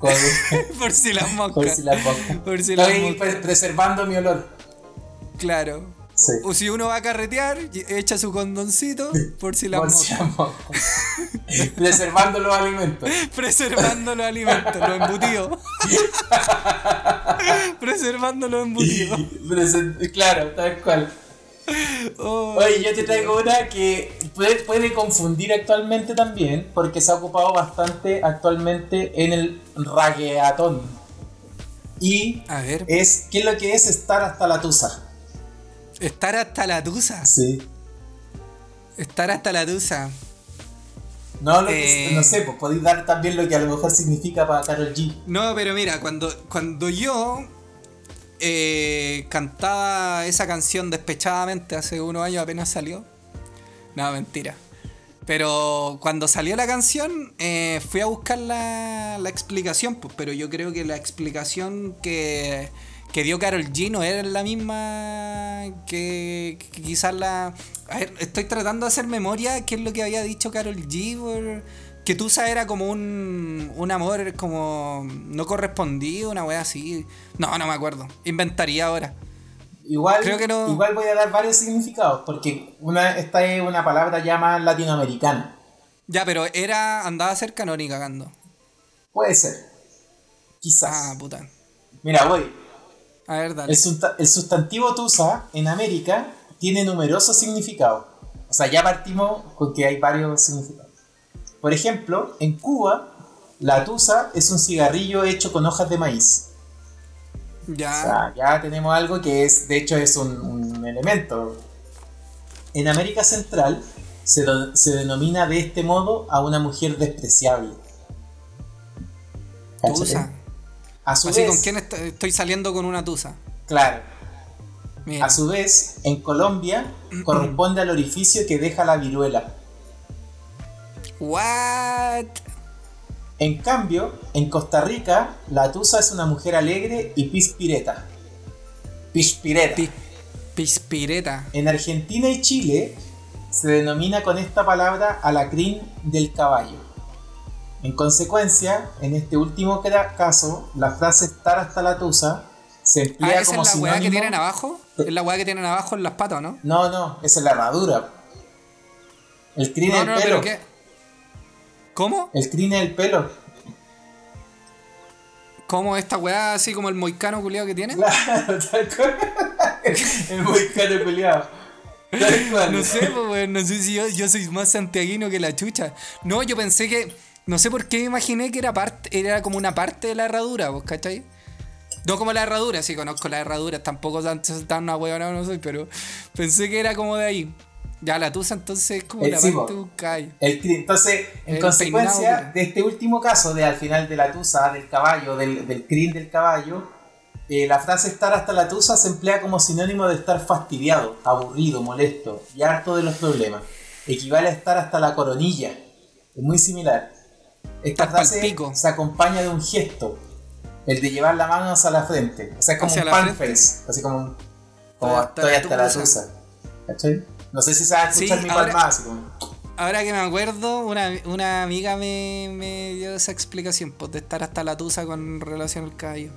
Por 0.78 0.92
si 0.92 1.12
las 1.12 1.24
por 1.36 1.52
moscas. 1.54 1.76
si 1.76 1.82
las 1.82 2.02
moscas. 2.02 2.36
Por 2.38 2.62
si 2.62 2.76
las 2.76 2.88
Estoy 2.88 3.02
moscas. 3.10 3.28
pre- 3.28 3.40
preservando 3.40 4.06
mi 4.06 4.16
olor. 4.16 4.48
Claro. 5.40 5.82
Sí. 6.14 6.32
O 6.44 6.52
si 6.52 6.68
uno 6.68 6.88
va 6.88 6.96
a 6.96 7.02
carretear, 7.02 7.58
echa 7.88 8.18
su 8.18 8.30
condoncito 8.30 9.10
por 9.38 9.56
si 9.56 9.68
las 9.68 9.80
Por 9.80 9.90
si 9.90 10.14
preservando 11.76 12.38
los 12.38 12.54
alimentos. 12.54 13.08
Preservando 13.34 14.14
los 14.14 14.26
alimentos, 14.26 14.76
los 14.76 15.00
embutidos. 15.00 15.58
Preservando 17.80 18.48
los 18.48 18.66
embutidos. 18.66 19.18
Claro, 20.12 20.50
tal 20.50 20.78
cual. 20.82 21.10
Oh, 22.18 22.56
Oye, 22.58 22.82
yo 22.82 22.94
te 22.94 23.04
traigo 23.04 23.40
una 23.40 23.68
que 23.68 24.12
puede, 24.34 24.56
puede 24.56 24.92
confundir 24.92 25.54
actualmente 25.54 26.14
también, 26.14 26.70
porque 26.74 27.00
se 27.00 27.12
ha 27.12 27.14
ocupado 27.14 27.54
bastante 27.54 28.20
actualmente 28.22 29.24
en 29.24 29.32
el 29.32 29.62
ragueatón. 29.74 30.82
Y 32.00 32.42
A 32.48 32.62
ver, 32.62 32.84
es, 32.88 33.26
¿qué 33.30 33.40
es 33.40 33.44
lo 33.44 33.56
que 33.56 33.72
es 33.72 33.86
estar 33.86 34.22
hasta 34.22 34.46
la 34.46 34.60
tusa? 34.60 35.06
Estar 36.00 36.34
hasta 36.36 36.66
la 36.66 36.82
tusa. 36.82 37.24
Sí. 37.26 37.62
Estar 38.96 39.30
hasta 39.30 39.52
la 39.52 39.64
tusa. 39.66 40.10
No, 41.40 41.62
lo 41.62 41.68
que- 41.68 42.10
Eh. 42.10 42.14
no 42.14 42.22
sé, 42.22 42.42
pues 42.42 42.58
podéis 42.58 42.82
dar 42.82 43.06
también 43.06 43.36
lo 43.36 43.48
que 43.48 43.54
a 43.54 43.60
lo 43.60 43.74
mejor 43.74 43.90
significa 43.90 44.46
para 44.46 44.62
Carol 44.62 44.92
G. 44.94 45.14
No, 45.26 45.54
pero 45.54 45.72
mira, 45.74 46.00
cuando, 46.00 46.30
cuando 46.48 46.88
yo 46.90 47.40
eh, 48.40 49.26
cantaba 49.28 50.26
esa 50.26 50.46
canción 50.46 50.90
despechadamente 50.90 51.76
hace 51.76 52.00
unos 52.00 52.22
años 52.24 52.42
apenas 52.42 52.68
salió. 52.70 53.04
No, 53.94 54.10
mentira. 54.12 54.54
Pero 55.26 55.98
cuando 56.00 56.26
salió 56.26 56.56
la 56.56 56.66
canción 56.66 57.34
eh, 57.38 57.80
fui 57.90 58.00
a 58.00 58.06
buscar 58.06 58.38
la, 58.38 59.18
la 59.20 59.28
explicación, 59.28 59.94
pues, 59.96 60.14
pero 60.16 60.32
yo 60.32 60.48
creo 60.50 60.72
que 60.72 60.84
la 60.84 60.96
explicación 60.96 61.94
que, 62.02 62.70
que 63.12 63.22
dio 63.24 63.38
Carol 63.38 63.64
G 63.72 63.90
no 63.90 64.02
era 64.02 64.22
la 64.22 64.42
misma 64.42 65.64
que, 65.86 66.58
que 66.72 66.82
quizás 66.82 67.14
la... 67.14 67.54
A 67.88 67.98
ver, 67.98 68.14
estoy 68.20 68.44
tratando 68.44 68.86
de 68.86 68.88
hacer 68.88 69.06
memoria 69.06 69.64
qué 69.66 69.74
es 69.74 69.80
lo 69.80 69.92
que 69.92 70.02
había 70.02 70.22
dicho 70.22 70.50
Carol 70.50 70.76
G. 70.76 71.18
por- 71.18 71.64
que 72.04 72.14
Tusa 72.14 72.50
era 72.50 72.66
como 72.66 72.88
un, 72.88 73.70
un 73.76 73.90
amor 73.90 74.32
como 74.34 75.06
no 75.06 75.44
correspondido, 75.46 76.30
una 76.30 76.44
wea 76.44 76.62
así. 76.62 77.06
No, 77.36 77.56
no 77.58 77.66
me 77.66 77.72
acuerdo. 77.74 78.08
Inventaría 78.24 78.86
ahora. 78.86 79.14
Igual, 79.84 80.22
Creo 80.22 80.38
que 80.38 80.48
no- 80.48 80.68
igual 80.70 80.94
voy 80.94 81.04
a 81.06 81.14
dar 81.14 81.30
varios 81.30 81.56
significados, 81.56 82.22
porque 82.24 82.74
una, 82.80 83.18
esta 83.18 83.44
es 83.44 83.60
una 83.60 83.84
palabra 83.84 84.24
ya 84.24 84.38
más 84.38 84.60
latinoamericana. 84.62 85.56
Ya, 86.06 86.24
pero 86.24 86.46
era. 86.54 87.06
andaba 87.06 87.34
cerca, 87.36 87.64
no 87.66 87.76
ni 87.76 87.88
cagando. 87.88 88.32
Puede 89.12 89.34
ser. 89.34 89.54
Quizás. 90.60 90.90
Ah, 90.92 91.14
puta. 91.18 91.48
Mira, 92.02 92.24
voy. 92.24 92.50
A 93.30 93.36
ver, 93.38 93.54
dale. 93.54 93.72
El, 93.72 93.78
susta- 93.78 94.16
el 94.18 94.26
sustantivo 94.26 94.92
tusa 94.94 95.44
en 95.52 95.68
América 95.68 96.32
tiene 96.58 96.84
numerosos 96.84 97.38
significados. 97.38 98.04
O 98.48 98.52
sea, 98.52 98.66
ya 98.68 98.82
partimos 98.82 99.42
con 99.54 99.72
que 99.72 99.86
hay 99.86 99.98
varios 100.00 100.42
significados. 100.42 100.90
Por 101.60 101.72
ejemplo, 101.72 102.34
en 102.40 102.58
Cuba, 102.58 103.12
la 103.60 103.84
tusa 103.84 104.30
es 104.34 104.50
un 104.50 104.58
cigarrillo 104.58 105.22
hecho 105.22 105.52
con 105.52 105.64
hojas 105.64 105.88
de 105.88 105.98
maíz. 105.98 106.48
Ya. 107.68 107.90
O 107.90 108.02
sea, 108.02 108.34
ya 108.36 108.60
tenemos 108.60 108.92
algo 108.92 109.20
que 109.20 109.44
es, 109.44 109.68
de 109.68 109.76
hecho, 109.76 109.96
es 109.96 110.16
un, 110.16 110.40
un 110.40 110.84
elemento. 110.86 111.56
En 112.74 112.88
América 112.88 113.22
Central 113.22 113.80
se, 114.24 114.44
se 114.74 114.90
denomina 114.96 115.46
de 115.46 115.60
este 115.60 115.84
modo 115.84 116.26
a 116.32 116.40
una 116.44 116.58
mujer 116.58 116.98
despreciable. 116.98 117.70
Tusa. 119.94 120.32
A 121.04 121.16
su 121.16 121.28
Así, 121.28 121.40
vez, 121.40 121.50
¿con 121.50 121.60
quién 121.60 121.76
est- 121.78 121.92
estoy 121.94 122.30
saliendo 122.32 122.72
con 122.72 122.84
una 122.84 123.04
tusa? 123.04 123.34
claro, 123.66 124.02
a 125.22 125.30
su 125.30 125.48
vez, 125.48 125.96
en 126.04 126.20
Colombia 126.20 126.92
corresponde 127.24 127.80
al 127.80 127.90
orificio 127.90 128.42
que 128.46 128.58
deja 128.58 128.84
la 128.84 128.96
viruela. 128.96 129.54
What? 131.18 132.26
En 133.38 133.58
cambio, 133.58 134.12
en 134.34 134.50
Costa 134.50 134.82
Rica, 134.82 135.36
la 135.50 135.72
tusa 135.72 135.98
es 136.00 136.12
una 136.12 136.26
mujer 136.26 136.54
alegre 136.54 137.12
y 137.16 137.24
pispireta. 137.28 138.06
Pispireta. 139.12 139.76
Pi- 139.76 139.90
Pispireta. 140.54 141.46
En 141.54 141.66
Argentina 141.68 142.28
y 142.28 142.42
Chile 142.42 142.94
se 143.50 143.68
denomina 143.68 144.22
con 144.22 144.36
esta 144.38 144.64
palabra 144.66 145.18
alacrín 145.22 145.80
del 146.02 146.32
caballo. 146.32 146.76
En 147.82 147.96
consecuencia, 147.96 148.90
en 149.00 149.14
este 149.16 149.36
último 149.36 149.82
caso, 150.16 150.70
la 150.74 150.90
frase 150.92 151.24
estar 151.26 151.58
hasta 151.58 151.80
la 151.82 151.98
tusa 151.98 152.44
se 152.82 153.00
Ah, 153.00 153.04
emplea 153.04 153.40
¿esa 153.40 153.50
como 153.52 153.62
es 153.62 153.74
la 153.74 153.80
weá 153.80 153.92
que 153.94 153.98
sinónimo- 154.00 154.10
tienen 154.10 154.34
abajo? 154.34 154.80
Es 154.98 155.12
la 155.12 155.22
weá 155.22 155.36
que 155.36 155.44
tienen 155.44 155.64
abajo 155.64 155.94
en 155.96 156.02
las 156.02 156.12
patas, 156.14 156.42
¿no? 156.42 156.58
No, 156.62 156.90
no, 156.90 157.18
esa 157.22 157.40
es 157.40 157.44
la 157.44 157.52
herradura. 157.52 158.08
El 159.56 159.72
crin 159.72 159.90
No, 159.90 159.96
del 159.98 160.06
pelo. 160.06 160.20
pero 160.22 160.40
¿qué? 160.42 160.58
¿Cómo? 161.94 162.30
El 162.34 162.50
crin 162.50 162.70
del 162.70 162.94
pelo. 162.94 163.30
¿Cómo 165.66 165.96
esta 165.96 166.16
weá 166.18 166.54
así 166.54 166.72
como 166.74 166.88
el 166.88 166.94
moicano 166.96 167.40
culiado 167.40 167.66
que 167.66 167.74
tiene? 167.74 167.94
Claro, 167.94 168.58
tal 168.70 168.88
cual. 168.96 169.16
Es 169.84 170.30
muy 170.42 170.68
caro 170.68 171.04
culiado. 171.04 171.46
Tal 172.10 172.50
cual. 172.50 172.72
No 172.72 172.82
sé, 172.82 173.06
pues, 173.06 173.48
no 173.48 173.60
sé 173.60 173.80
si 173.80 173.94
yo, 173.94 174.08
yo 174.08 174.28
soy 174.28 174.48
más 174.48 174.68
santiaguino 174.70 175.30
que 175.30 175.38
la 175.38 175.54
chucha. 175.54 175.94
No, 176.24 176.42
yo 176.42 176.56
pensé 176.56 176.88
que. 176.88 177.14
No 177.50 177.58
sé 177.58 177.68
por 177.68 177.86
qué 177.86 177.96
me 177.98 178.04
imaginé 178.04 178.52
que 178.52 178.60
era 178.60 178.72
parte, 178.72 179.18
era 179.18 179.42
como 179.42 179.56
una 179.56 179.74
parte 179.74 180.06
de 180.06 180.14
la 180.14 180.26
herradura, 180.26 180.68
¿vos 180.70 180.84
cachai? 180.84 181.24
No 182.06 182.16
como 182.16 182.32
la 182.32 182.44
herradura, 182.44 182.80
sí 182.80 182.94
conozco 182.94 183.28
la 183.28 183.40
herradura, 183.40 183.82
tampoco 183.82 184.22
tan, 184.22 184.40
tan 184.68 184.84
una 184.84 184.96
huevona 184.96 185.32
no 185.32 185.44
soy, 185.44 185.58
pero 185.58 185.88
pensé 186.32 186.70
que 186.70 186.78
era 186.78 186.94
como 186.94 187.16
de 187.16 187.24
ahí. 187.24 187.54
Ya 188.02 188.20
la 188.20 188.30
tusa 188.30 188.54
entonces 188.54 188.98
es 188.98 189.02
como 189.04 189.24
Eh, 189.24 189.30
la 189.32 189.40
sí, 189.40 189.50
parte 189.50 189.72
de 189.72 189.80
un 189.80 189.88
callo. 189.96 190.28
El. 190.38 190.60
Entonces, 190.62 191.26
en 191.44 191.56
El 191.56 191.60
consecuencia 191.60 192.36
peinado, 192.36 192.52
de 192.54 192.62
este 192.62 192.82
último 192.84 193.20
caso, 193.20 193.52
de 193.52 193.64
al 193.64 193.74
final 193.74 194.08
de 194.08 194.14
la 194.14 194.30
tusa, 194.30 194.72
del 194.72 194.88
caballo, 194.88 195.36
del, 195.36 195.66
del 195.66 195.88
crin 195.88 196.12
del 196.12 196.30
caballo, 196.30 196.84
eh, 197.48 197.66
la 197.66 197.80
frase 197.80 198.10
estar 198.10 198.32
hasta 198.32 198.52
la 198.52 198.68
tusa 198.68 198.96
se 198.96 199.08
emplea 199.08 199.40
como 199.40 199.58
sinónimo 199.58 200.06
de 200.06 200.14
estar 200.14 200.38
fastidiado, 200.46 201.16
aburrido, 201.24 201.82
molesto 201.82 202.44
y 202.54 202.62
harto 202.62 202.94
de 202.94 203.02
los 203.02 203.16
problemas. 203.16 203.64
Equivale 204.06 204.46
a 204.50 204.52
estar 204.52 204.78
hasta 204.78 205.00
la 205.00 205.16
coronilla. 205.16 205.72
Es 205.72 206.42
muy 206.44 206.56
similar. 206.56 207.18
Esta 207.82 208.08
frase 208.08 208.40
pico. 208.40 208.72
se 208.74 208.88
acompaña 208.88 209.40
de 209.42 209.48
un 209.48 209.62
gesto, 209.62 210.18
el 210.86 211.00
de 211.00 211.10
llevar 211.10 211.34
la 211.36 211.46
mano 211.46 211.70
hacia 211.70 211.90
la 211.90 212.04
frente. 212.04 212.54
O 212.58 212.62
sea, 212.62 212.74
es 212.74 212.80
como 212.80 212.92
un 212.94 213.04
pan 213.10 213.34
face, 213.36 213.82
así 213.88 214.02
como, 214.02 214.16
un- 214.18 214.36
como 214.98 215.20
Estoy 215.22 215.44
hasta 215.44 215.56
estoy 215.56 215.70
la 215.76 215.84
hasta 215.86 215.98
la 215.98 216.04
tusa. 216.04 216.28
¿Cachai? 216.86 217.24
No 217.52 217.62
sé 217.62 217.74
si 217.74 217.84
se 217.84 217.94
va 217.94 218.02
a 218.02 218.10
escuchar 218.10 218.38
Sí, 218.38 218.44
mi 218.44 218.50
ahora- 218.50 218.64
palmada, 218.66 218.88
así 218.88 219.02
como. 219.04 219.22
Ahora 219.76 220.02
que 220.02 220.12
me 220.12 220.18
acuerdo, 220.20 220.86
una, 220.86 221.10
una 221.24 221.62
amiga 221.62 221.96
me, 221.96 222.50
me 222.52 222.92
dio 222.94 223.14
esa 223.14 223.32
explicación, 223.32 223.92
pues 223.92 224.12
de 224.12 224.18
estar 224.18 224.42
hasta 224.42 224.62
la 224.62 224.76
tusa 224.76 225.06
con 225.06 225.40
relación 225.40 225.84
al 225.86 225.96
caballo. 225.96 226.32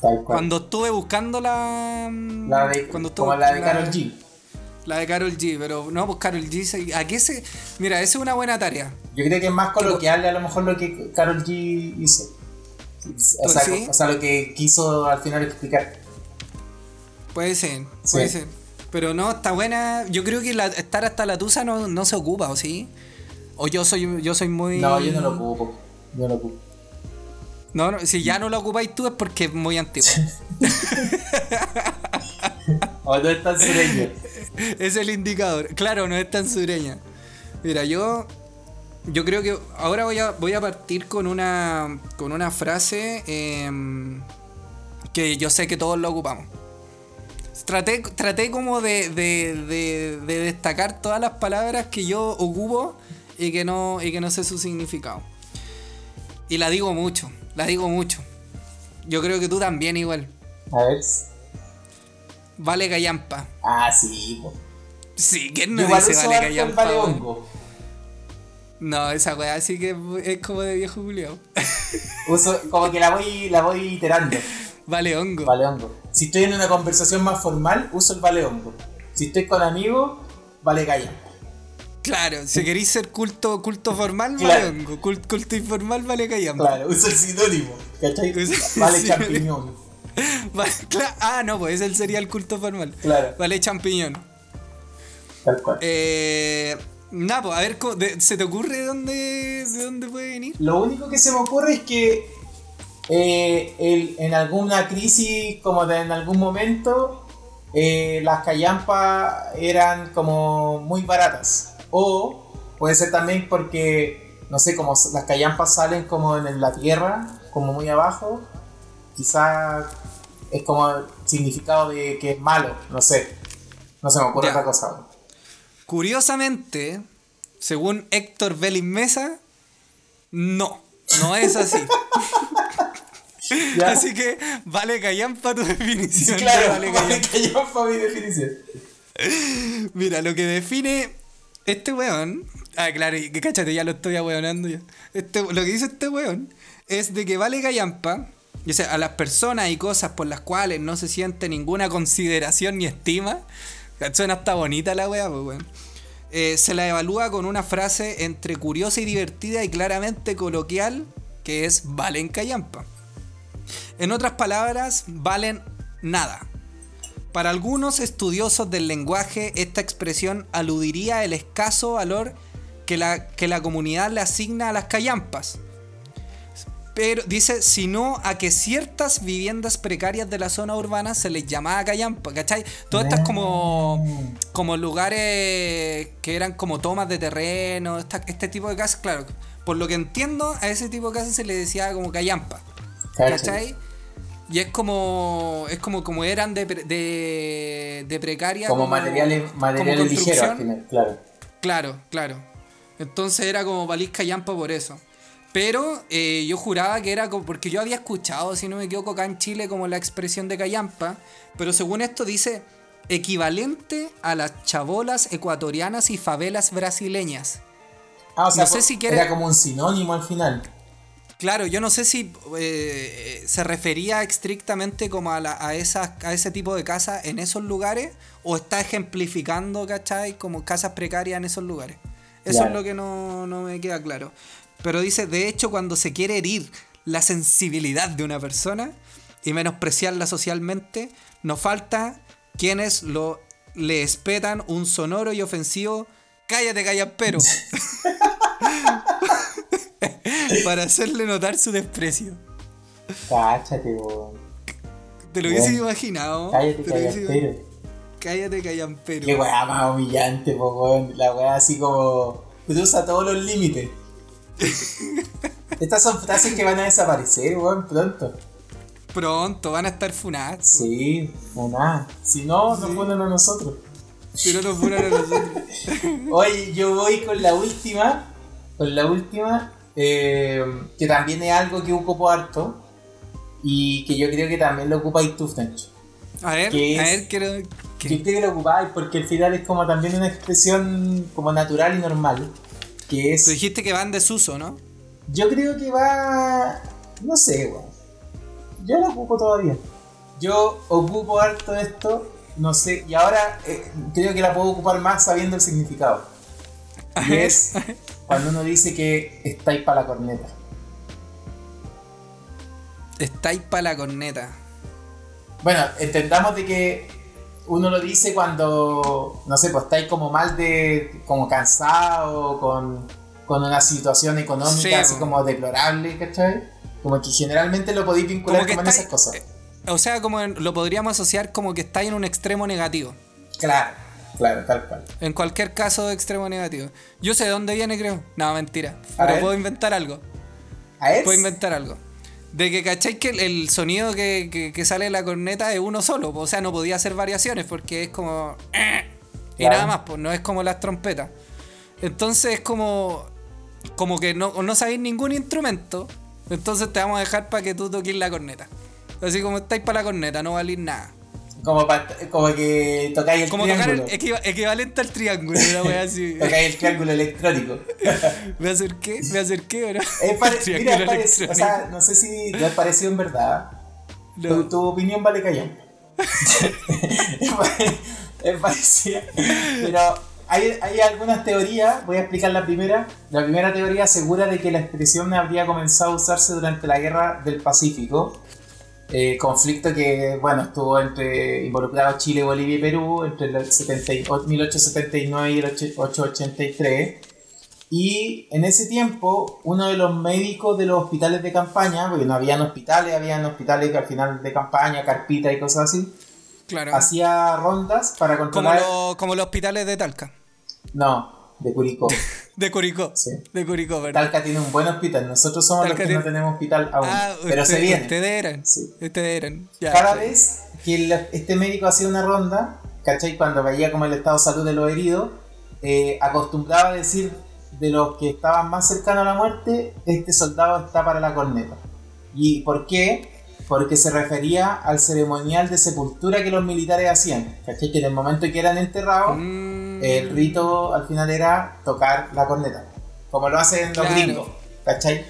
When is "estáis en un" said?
331.82-332.24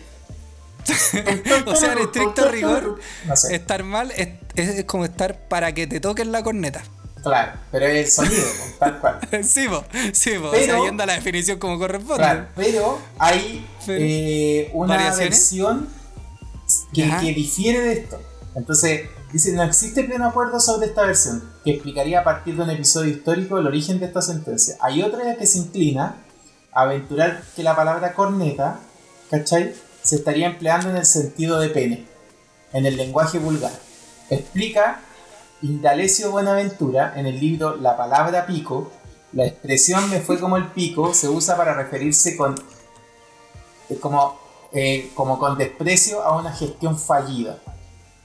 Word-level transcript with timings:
o 1.66 1.76
sea, 1.76 1.92
en 1.92 1.98
estricto 1.98 2.48
rigor, 2.50 2.98
No 3.26 3.36
sé. 3.36 3.54
estar 3.54 3.84
mal 3.84 4.10
es, 4.12 4.28
es 4.56 4.84
como 4.84 5.04
estar 5.04 5.38
para 5.48 5.72
que 5.74 5.86
te 5.86 6.00
toquen 6.00 6.32
la 6.32 6.42
corneta. 6.42 6.82
Claro, 7.22 7.52
pero 7.70 7.86
es 7.86 8.06
el 8.06 8.10
sonido, 8.26 8.46
tal 8.78 8.98
cual. 8.98 9.18
sí, 9.44 9.68
po, 9.68 9.84
sí, 10.12 10.30
po. 10.38 10.50
Pero- 10.52 10.78
o 10.78 10.80
sea, 10.80 10.84
yendo 10.88 11.02
a 11.02 11.06
la 11.06 11.12
definición 11.14 11.58
como 11.58 11.78
corresponde. 11.78 12.22
Claro, 12.22 12.46
pero 12.56 12.98
hay 13.18 13.66
Pero- 13.84 13.98
eh, 14.02 14.70
una 14.72 15.14
versión 15.14 15.88
que 16.94 17.04
difiere 17.34 17.80
de 17.80 17.92
esto. 17.92 18.20
Entonces, 18.54 19.08
dice, 19.32 19.52
no 19.52 19.62
existe 19.62 20.04
pleno 20.04 20.26
acuerdo 20.26 20.60
sobre 20.60 20.88
esta 20.88 21.04
versión, 21.04 21.42
que 21.64 21.72
explicaría 21.72 22.20
a 22.20 22.24
partir 22.24 22.56
de 22.56 22.62
un 22.62 22.70
episodio 22.70 23.10
histórico 23.12 23.58
el 23.58 23.66
origen 23.66 23.98
de 24.00 24.06
esta 24.06 24.22
sentencia. 24.22 24.76
Hay 24.80 25.02
otra 25.02 25.36
que 25.36 25.46
se 25.46 25.58
inclina 25.58 26.16
a 26.72 26.82
aventurar 26.82 27.42
que 27.54 27.62
la 27.62 27.76
palabra 27.76 28.14
corneta, 28.14 28.80
¿cachai? 29.30 29.74
Se 30.02 30.16
estaría 30.16 30.46
empleando 30.46 30.90
en 30.90 30.96
el 30.96 31.06
sentido 31.06 31.60
de 31.60 31.68
pene, 31.68 32.06
en 32.72 32.86
el 32.86 32.96
lenguaje 32.96 33.38
vulgar. 33.38 33.72
Explica 34.30 35.00
Indalecio 35.62 36.30
Buenaventura 36.30 37.12
en 37.16 37.26
el 37.26 37.38
libro 37.38 37.76
La 37.76 37.96
palabra 37.96 38.46
pico, 38.46 38.90
la 39.32 39.46
expresión 39.46 40.08
me 40.10 40.20
fue 40.20 40.40
como 40.40 40.56
el 40.56 40.68
pico 40.68 41.14
se 41.14 41.28
usa 41.28 41.56
para 41.56 41.74
referirse 41.74 42.36
con 42.36 42.56
eh, 43.88 43.98
como, 43.98 44.38
eh, 44.72 45.10
como 45.14 45.38
con 45.38 45.58
desprecio 45.58 46.22
a 46.22 46.36
una 46.36 46.52
gestión 46.52 46.98
fallida. 46.98 47.58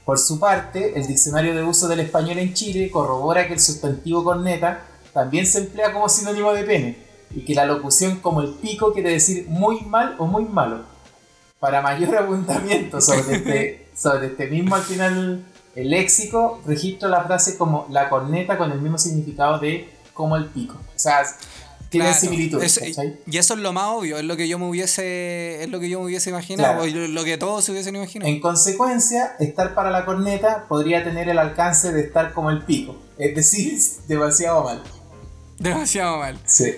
Por 0.06 0.20
su 0.20 0.38
parte, 0.38 0.96
el 0.96 1.08
diccionario 1.08 1.52
de 1.52 1.64
uso 1.64 1.88
del 1.88 1.98
español 1.98 2.38
en 2.38 2.54
Chile 2.54 2.92
corrobora 2.92 3.48
que 3.48 3.54
el 3.54 3.60
sustantivo 3.60 4.22
corneta 4.22 4.84
también 5.12 5.44
se 5.48 5.58
emplea 5.58 5.92
como 5.92 6.08
sinónimo 6.08 6.52
de 6.52 6.62
pene 6.62 6.96
y 7.34 7.44
que 7.44 7.56
la 7.56 7.66
locución 7.66 8.20
como 8.20 8.40
el 8.40 8.50
pico 8.50 8.92
quiere 8.92 9.10
decir 9.10 9.46
muy 9.48 9.80
mal 9.80 10.14
o 10.18 10.26
muy 10.26 10.44
malo. 10.44 10.84
Para 11.58 11.82
mayor 11.82 12.16
abundamiento 12.18 13.00
sobre 13.00 13.34
este, 13.34 13.88
sobre 13.96 14.28
este 14.28 14.46
mismo 14.46 14.76
al 14.76 14.82
final 14.82 15.44
el 15.74 15.90
léxico 15.90 16.60
registra 16.64 17.08
la 17.08 17.24
frase 17.24 17.58
como 17.58 17.88
la 17.90 18.08
corneta 18.08 18.56
con 18.56 18.70
el 18.70 18.80
mismo 18.80 18.98
significado 18.98 19.58
de 19.58 19.92
como 20.14 20.36
el 20.36 20.46
pico. 20.46 20.74
O 20.74 20.98
sea, 20.98 21.24
tienen 21.88 22.10
Claro, 22.12 22.20
similitudes, 22.20 22.76
es- 22.78 22.98
y 23.26 23.38
eso 23.38 23.54
es 23.54 23.60
lo 23.60 23.72
más 23.72 23.88
obvio, 23.88 24.18
es 24.18 24.24
lo 24.24 24.36
que 24.36 24.48
yo 24.48 24.58
me 24.58 24.68
hubiese, 24.68 25.62
es 25.62 25.68
lo 25.70 25.78
que 25.80 25.88
yo 25.88 26.00
me 26.00 26.06
hubiese 26.06 26.30
imaginado, 26.30 26.82
Claro. 26.84 27.08
lo, 27.08 27.24
que 27.24 27.38
todos 27.38 27.64
se 27.64 27.72
hubiesen 27.72 27.96
imaginado. 27.96 28.30
En 28.30 28.40
consecuencia, 28.40 29.36
estar 29.38 29.74
para 29.74 29.90
la 29.90 30.04
corneta 30.04 30.66
podría 30.68 31.04
tener 31.04 31.28
el 31.28 31.38
alcance 31.38 31.92
de 31.92 32.00
estar 32.02 32.32
como 32.32 32.50
el 32.50 32.62
pico, 32.64 32.96
es 33.18 33.34
decir, 33.34 33.74
es 33.74 33.98
demasiado 34.08 34.64
mal. 34.64 34.82
Demasiado 35.58 36.18
mal. 36.18 36.38
Sí. 36.44 36.72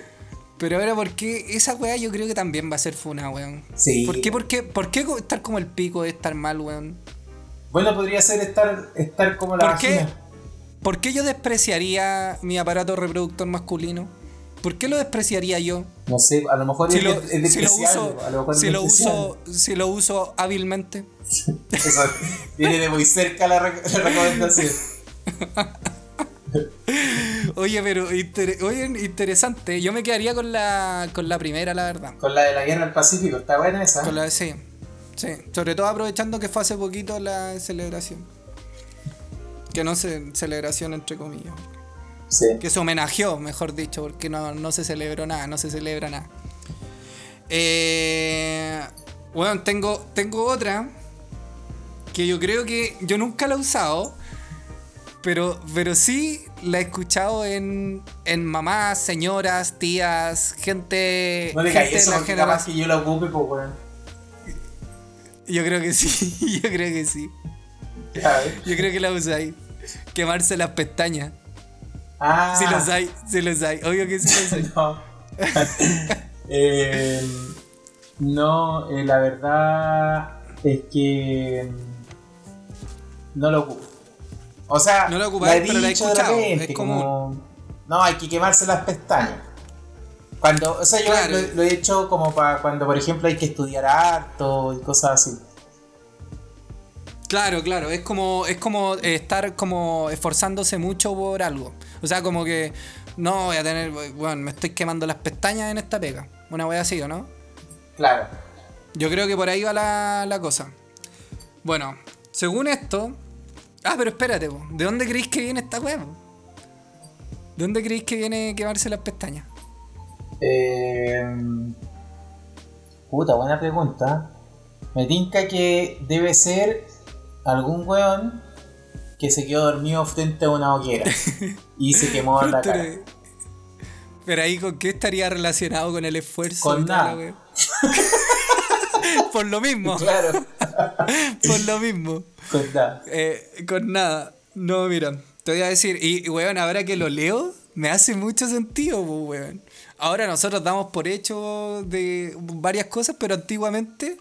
Pero 0.59 0.79
ahora, 0.79 0.95
¿por 0.95 1.11
qué 1.11 1.47
esa 1.57 1.75
weá 1.75 1.97
yo 1.97 2.11
creo 2.11 2.27
que 2.27 2.35
también 2.35 2.71
va 2.71 2.77
a 2.77 2.79
ser 2.81 2.95
funa, 2.95 3.31
weón? 3.31 3.63
Sí. 3.77 4.05
¿Por 4.05 4.21
qué, 4.21 4.31
por 4.33 4.47
qué, 4.49 4.63
por 4.63 4.91
qué 4.91 5.07
estar 5.17 5.41
como 5.41 5.59
el 5.59 5.67
pico 5.67 6.05
es 6.05 6.15
estar 6.15 6.35
mal, 6.35 6.61
weón? 6.61 6.97
Bueno, 7.71 7.95
podría 7.95 8.21
ser 8.23 8.41
estar, 8.41 8.89
estar 8.97 9.37
como 9.37 9.57
la 9.57 9.69
¿Por 9.71 9.79
qué? 9.79 10.07
¿Por 10.83 11.01
qué 11.01 11.13
yo 11.13 11.23
despreciaría 11.23 12.39
mi 12.43 12.59
aparato 12.59 12.97
reproductor 12.97 13.47
masculino? 13.47 14.09
¿Por 14.63 14.77
qué 14.77 14.89
lo 14.89 14.97
despreciaría 14.97 15.59
yo? 15.61 15.85
No 16.09 16.19
sé, 16.19 16.45
a 16.51 16.57
lo 16.57 16.67
mejor 16.67 16.91
Si 16.91 16.99
es, 16.99 17.05
lo, 17.05 17.21
de- 17.21 17.37
es 17.47 17.53
si 17.53 17.61
lo 17.63 17.73
uso, 17.75 18.17
a 18.27 18.31
lo 18.31 18.39
mejor 18.41 18.55
es 18.55 18.61
si 18.61 18.71
lo 18.71 18.83
uso, 18.83 19.39
si 19.53 19.75
lo 19.77 19.87
uso 19.87 20.35
hábilmente. 20.37 21.05
Eso 21.73 22.03
viene 22.57 22.79
de 22.79 22.89
muy 22.89 23.05
cerca 23.05 23.47
la, 23.47 23.59
re- 23.61 23.83
la 23.93 23.99
recomendación. 24.01 24.73
Oye, 27.57 27.83
pero 27.83 28.15
inter- 28.15 28.63
oye, 28.63 28.87
interesante. 29.05 29.81
Yo 29.83 29.93
me 29.93 30.03
quedaría 30.03 30.35
con 30.35 30.51
la, 30.53 31.09
con 31.13 31.29
la 31.29 31.39
primera, 31.39 31.75
la 31.75 31.85
verdad. 31.85 32.15
Con 32.19 32.35
la 32.35 32.43
de 32.45 32.55
la 32.55 32.65
guerra 32.65 32.85
del 32.87 32.95
Pacífico, 32.95 33.37
está 33.37 33.59
buena 33.59 33.83
esa. 33.83 34.03
Con 34.03 34.15
la 34.15 34.31
sí. 34.31 34.55
Sí. 35.17 35.29
Sobre 35.53 35.75
todo 35.75 35.87
aprovechando 35.87 36.39
que 36.41 36.49
fue 36.49 36.63
hace 36.63 36.77
poquito 36.77 37.19
la 37.21 37.59
celebración. 37.61 38.25
Que 39.75 39.85
no 39.85 39.95
sé, 39.97 40.31
celebración 40.33 40.95
entre 40.95 41.17
comillas. 41.17 41.53
Sí. 42.29 42.47
Que 42.61 42.69
se 42.71 42.79
homenajeó, 42.79 43.39
mejor 43.39 43.75
dicho, 43.75 44.03
porque 44.03 44.29
no, 44.29 44.55
no 44.55 44.71
se 44.73 44.85
celebró 44.85 45.27
nada, 45.27 45.47
no 45.47 45.59
se 45.59 45.71
celebra 45.71 46.11
nada. 46.11 46.29
Eh, 47.49 48.81
bueno, 49.35 49.63
tengo, 49.63 50.07
tengo 50.15 50.45
otra 50.45 50.89
que 52.13 52.27
yo 52.27 52.39
creo 52.39 52.65
que 52.65 52.97
yo 53.01 53.17
nunca 53.17 53.47
la 53.47 53.55
he 53.55 53.59
usado, 53.59 54.15
pero, 55.23 55.61
pero 55.75 55.95
sí 55.95 56.45
la 56.63 56.79
he 56.79 56.83
escuchado 56.83 57.45
en, 57.45 58.03
en 58.25 58.45
mamás, 58.45 59.01
señoras, 59.01 59.79
tías, 59.79 60.53
gente, 60.59 61.53
No 61.55 61.63
le 61.63 61.71
gente 61.71 61.97
eso 61.97 62.11
de 62.11 62.19
la 62.19 62.25
generación. 62.25 62.77
que 62.77 62.83
yo 62.83 62.89
la 62.89 62.99
ocupe, 62.99 63.27
pues 63.27 63.45
weón. 63.49 63.89
Yo 65.47 65.65
creo 65.65 65.81
que 65.81 65.95
sí, 65.95 66.61
yo 66.63 66.69
creo 66.69 66.93
que 66.93 67.07
sí. 67.07 67.31
Yo 68.67 68.77
creo 68.77 68.93
que 68.93 69.01
la 69.01 69.13
usáis. 69.13 69.55
Quemarse 70.13 70.57
las 70.57 70.71
pestañas. 70.71 71.33
Ah. 72.21 72.55
Si 72.59 72.67
los 72.67 72.89
hay, 72.89 73.11
si 73.29 73.41
los 73.43 73.63
hay. 73.63 73.81
Obvio 73.83 74.07
que 74.09 74.19
sí 74.19 74.29
los 74.43 74.53
hay. 74.53 74.73
No. 74.77 74.99
Eh, 76.51 77.21
no, 78.21 78.89
eh, 78.91 79.05
la 79.05 79.19
verdad 79.19 80.31
es 80.65 80.81
que 80.91 81.71
mm, 81.71 83.39
no 83.39 83.51
lo 83.51 83.61
ocupo. 83.61 83.83
O 84.69 84.81
sea, 84.81 85.09
No 85.11 85.19
lo 85.19 85.29
ocupáis, 85.29 85.63
he 85.63 85.67
pero 85.67 85.79
la 85.79 85.89
he 85.89 85.93
escuchado, 85.93 86.35
repente, 86.37 86.65
es 86.71 86.75
como, 86.77 87.37
no, 87.87 88.03
hay 88.03 88.15
que 88.15 88.29
quemarse 88.29 88.65
las 88.67 88.83
pestañas. 88.85 89.41
Cuando, 90.41 90.79
o 90.81 90.85
sea, 90.87 91.01
yo 91.01 91.07
Claro. 91.11 91.33
lo, 91.37 91.55
lo 91.55 91.63
he 91.63 91.75
hecho 91.75 92.09
como 92.09 92.35
para 92.35 92.63
cuando, 92.63 92.87
por 92.87 92.97
ejemplo, 92.97 93.29
hay 93.29 93.37
que 93.37 93.47
estudiar 93.47 93.85
harto 93.85 94.73
y 94.73 94.81
cosas 94.83 95.11
así. 95.13 95.39
Claro, 97.29 97.63
claro, 97.63 97.91
es 97.91 98.01
como, 98.01 98.47
es 98.47 98.57
como 98.57 98.95
eh, 98.97 99.15
estar 99.15 99.55
como 99.55 100.09
esforzándose 100.09 100.79
mucho 100.79 101.15
por 101.15 101.43
algo. 101.43 101.75
O 102.03 102.07
sea, 102.07 102.23
como 102.23 102.43
que 102.43 102.73
no 103.19 103.47
voy 103.47 103.59
a 103.59 103.63
tener, 103.63 103.91
bueno, 103.91 104.37
me 104.43 104.51
estoy 104.51 104.71
quemando 104.71 105.07
las 105.07 105.17
pestañas 105.17 105.71
en 105.71 105.77
esta 105.77 106.01
pega. 106.01 106.27
Una 106.51 106.67
wea 106.67 106.81
así, 106.81 107.01
¿o 107.03 107.07
no? 107.07 107.27
Claro. 107.97 108.27
Yo 108.95 109.11
creo 109.11 109.27
que 109.27 109.37
por 109.37 109.51
ahí 109.51 109.63
va 109.63 109.75
la, 109.75 110.25
la 110.27 110.41
cosa. 110.41 110.73
Bueno, 111.63 111.99
según 112.31 112.67
esto. 112.67 113.13
Ah, 113.85 113.95
pero 113.99 114.11
espérate, 114.11 114.49
po. 114.49 114.63
¿de 114.71 114.85
dónde 114.85 115.07
creéis 115.07 115.29
que 115.29 115.41
viene 115.41 115.61
esta 115.61 115.81
wea? 115.81 115.99
po? 115.99 116.17
¿De 117.57 117.65
dónde 117.65 117.83
creéis 117.83 118.05
que 118.05 118.17
viene 118.17 118.55
quemarse 118.57 118.89
las 118.89 119.01
pestañas? 119.01 119.45
Eh, 120.41 121.23
puta, 123.11 123.35
buena 123.35 123.61
pregunta. 123.61 124.31
Me 124.95 125.07
tinca 125.07 125.47
que 125.47 125.99
debe 126.09 126.33
ser 126.33 126.87
algún 127.45 127.87
weón 127.87 128.43
que 129.19 129.31
se 129.31 129.47
quedó 129.47 129.65
dormido 129.65 130.05
frente 130.07 130.45
a 130.45 130.51
una 130.51 130.75
hoguera 130.75 131.11
y 131.79 131.95
se 131.95 132.11
quemó 132.11 132.41
la 132.43 132.61
cara. 132.61 132.87
Pero 134.25 134.43
ahí, 134.43 134.59
¿con 134.59 134.79
qué 134.79 134.91
estaría 134.91 135.29
relacionado 135.31 135.93
con 135.93 136.05
el 136.05 136.17
esfuerzo? 136.17 136.63
Con 136.63 136.85
nada. 136.85 137.17
Por 139.33 139.47
lo 139.47 139.61
mismo. 139.61 139.97
Claro, 139.97 140.45
Por 141.47 141.61
lo 141.61 141.81
mismo. 141.81 142.23
con 142.51 142.73
nada. 142.75 143.03
Eh, 143.07 143.65
con 143.67 143.91
nada. 143.91 144.35
No, 144.55 144.87
mira, 144.89 145.19
te 145.45 145.53
voy 145.53 145.63
a 145.63 145.69
decir, 145.69 145.99
y 146.03 146.29
weón, 146.29 146.59
ahora 146.59 146.85
que 146.85 146.97
lo 146.97 147.09
leo, 147.09 147.55
me 147.75 147.91
hace 147.91 148.15
mucho 148.15 148.47
sentido, 148.49 149.01
weón. 149.01 149.63
Ahora 149.99 150.27
nosotros 150.27 150.63
damos 150.63 150.91
por 150.91 151.09
hecho 151.09 151.83
de 151.87 152.35
varias 152.37 152.87
cosas, 152.87 153.17
pero 153.19 153.35
antiguamente, 153.35 154.19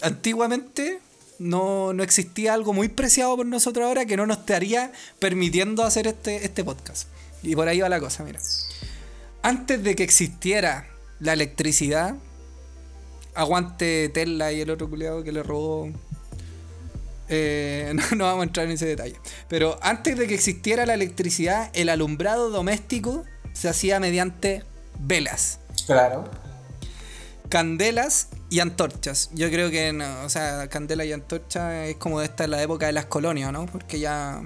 antiguamente 0.00 1.00
no, 1.38 1.92
no 1.92 2.02
existía 2.02 2.54
algo 2.54 2.72
muy 2.72 2.88
preciado 2.88 3.36
por 3.36 3.46
nosotros 3.46 3.86
ahora 3.86 4.06
que 4.06 4.16
no 4.16 4.26
nos 4.26 4.38
estaría 4.38 4.92
permitiendo 5.18 5.84
hacer 5.84 6.06
este, 6.06 6.44
este 6.44 6.64
podcast. 6.64 7.08
Y 7.42 7.54
por 7.54 7.68
ahí 7.68 7.80
va 7.80 7.88
la 7.88 8.00
cosa, 8.00 8.24
mira. 8.24 8.40
Antes 9.42 9.82
de 9.84 9.94
que 9.94 10.02
existiera 10.02 10.88
la 11.20 11.32
electricidad, 11.32 12.16
aguante 13.34 14.08
Tesla 14.08 14.52
y 14.52 14.60
el 14.60 14.70
otro 14.70 14.90
culiado 14.90 15.22
que 15.22 15.30
le 15.30 15.42
robó 15.44 15.88
eh, 17.28 17.92
no, 17.94 18.02
no 18.16 18.24
vamos 18.24 18.40
a 18.40 18.44
entrar 18.44 18.66
en 18.66 18.72
ese 18.72 18.86
detalle. 18.86 19.16
Pero 19.48 19.78
antes 19.82 20.18
de 20.18 20.26
que 20.26 20.34
existiera 20.34 20.86
la 20.86 20.94
electricidad, 20.94 21.70
el 21.74 21.88
alumbrado 21.88 22.50
doméstico 22.50 23.24
se 23.52 23.68
hacía 23.68 24.00
mediante 24.00 24.64
velas, 25.00 25.60
Claro. 25.86 26.28
candelas 27.48 28.28
y 28.50 28.60
antorchas. 28.60 29.30
Yo 29.34 29.48
creo 29.50 29.70
que, 29.70 29.92
no, 29.92 30.24
o 30.24 30.28
sea, 30.28 30.68
candela 30.68 31.04
y 31.04 31.12
antorcha 31.12 31.86
es 31.86 31.96
como 31.96 32.20
esta 32.22 32.44
en 32.44 32.52
la 32.52 32.62
época 32.62 32.86
de 32.86 32.92
las 32.92 33.06
colonias, 33.06 33.52
¿no? 33.52 33.66
Porque 33.66 33.98
ya... 34.00 34.40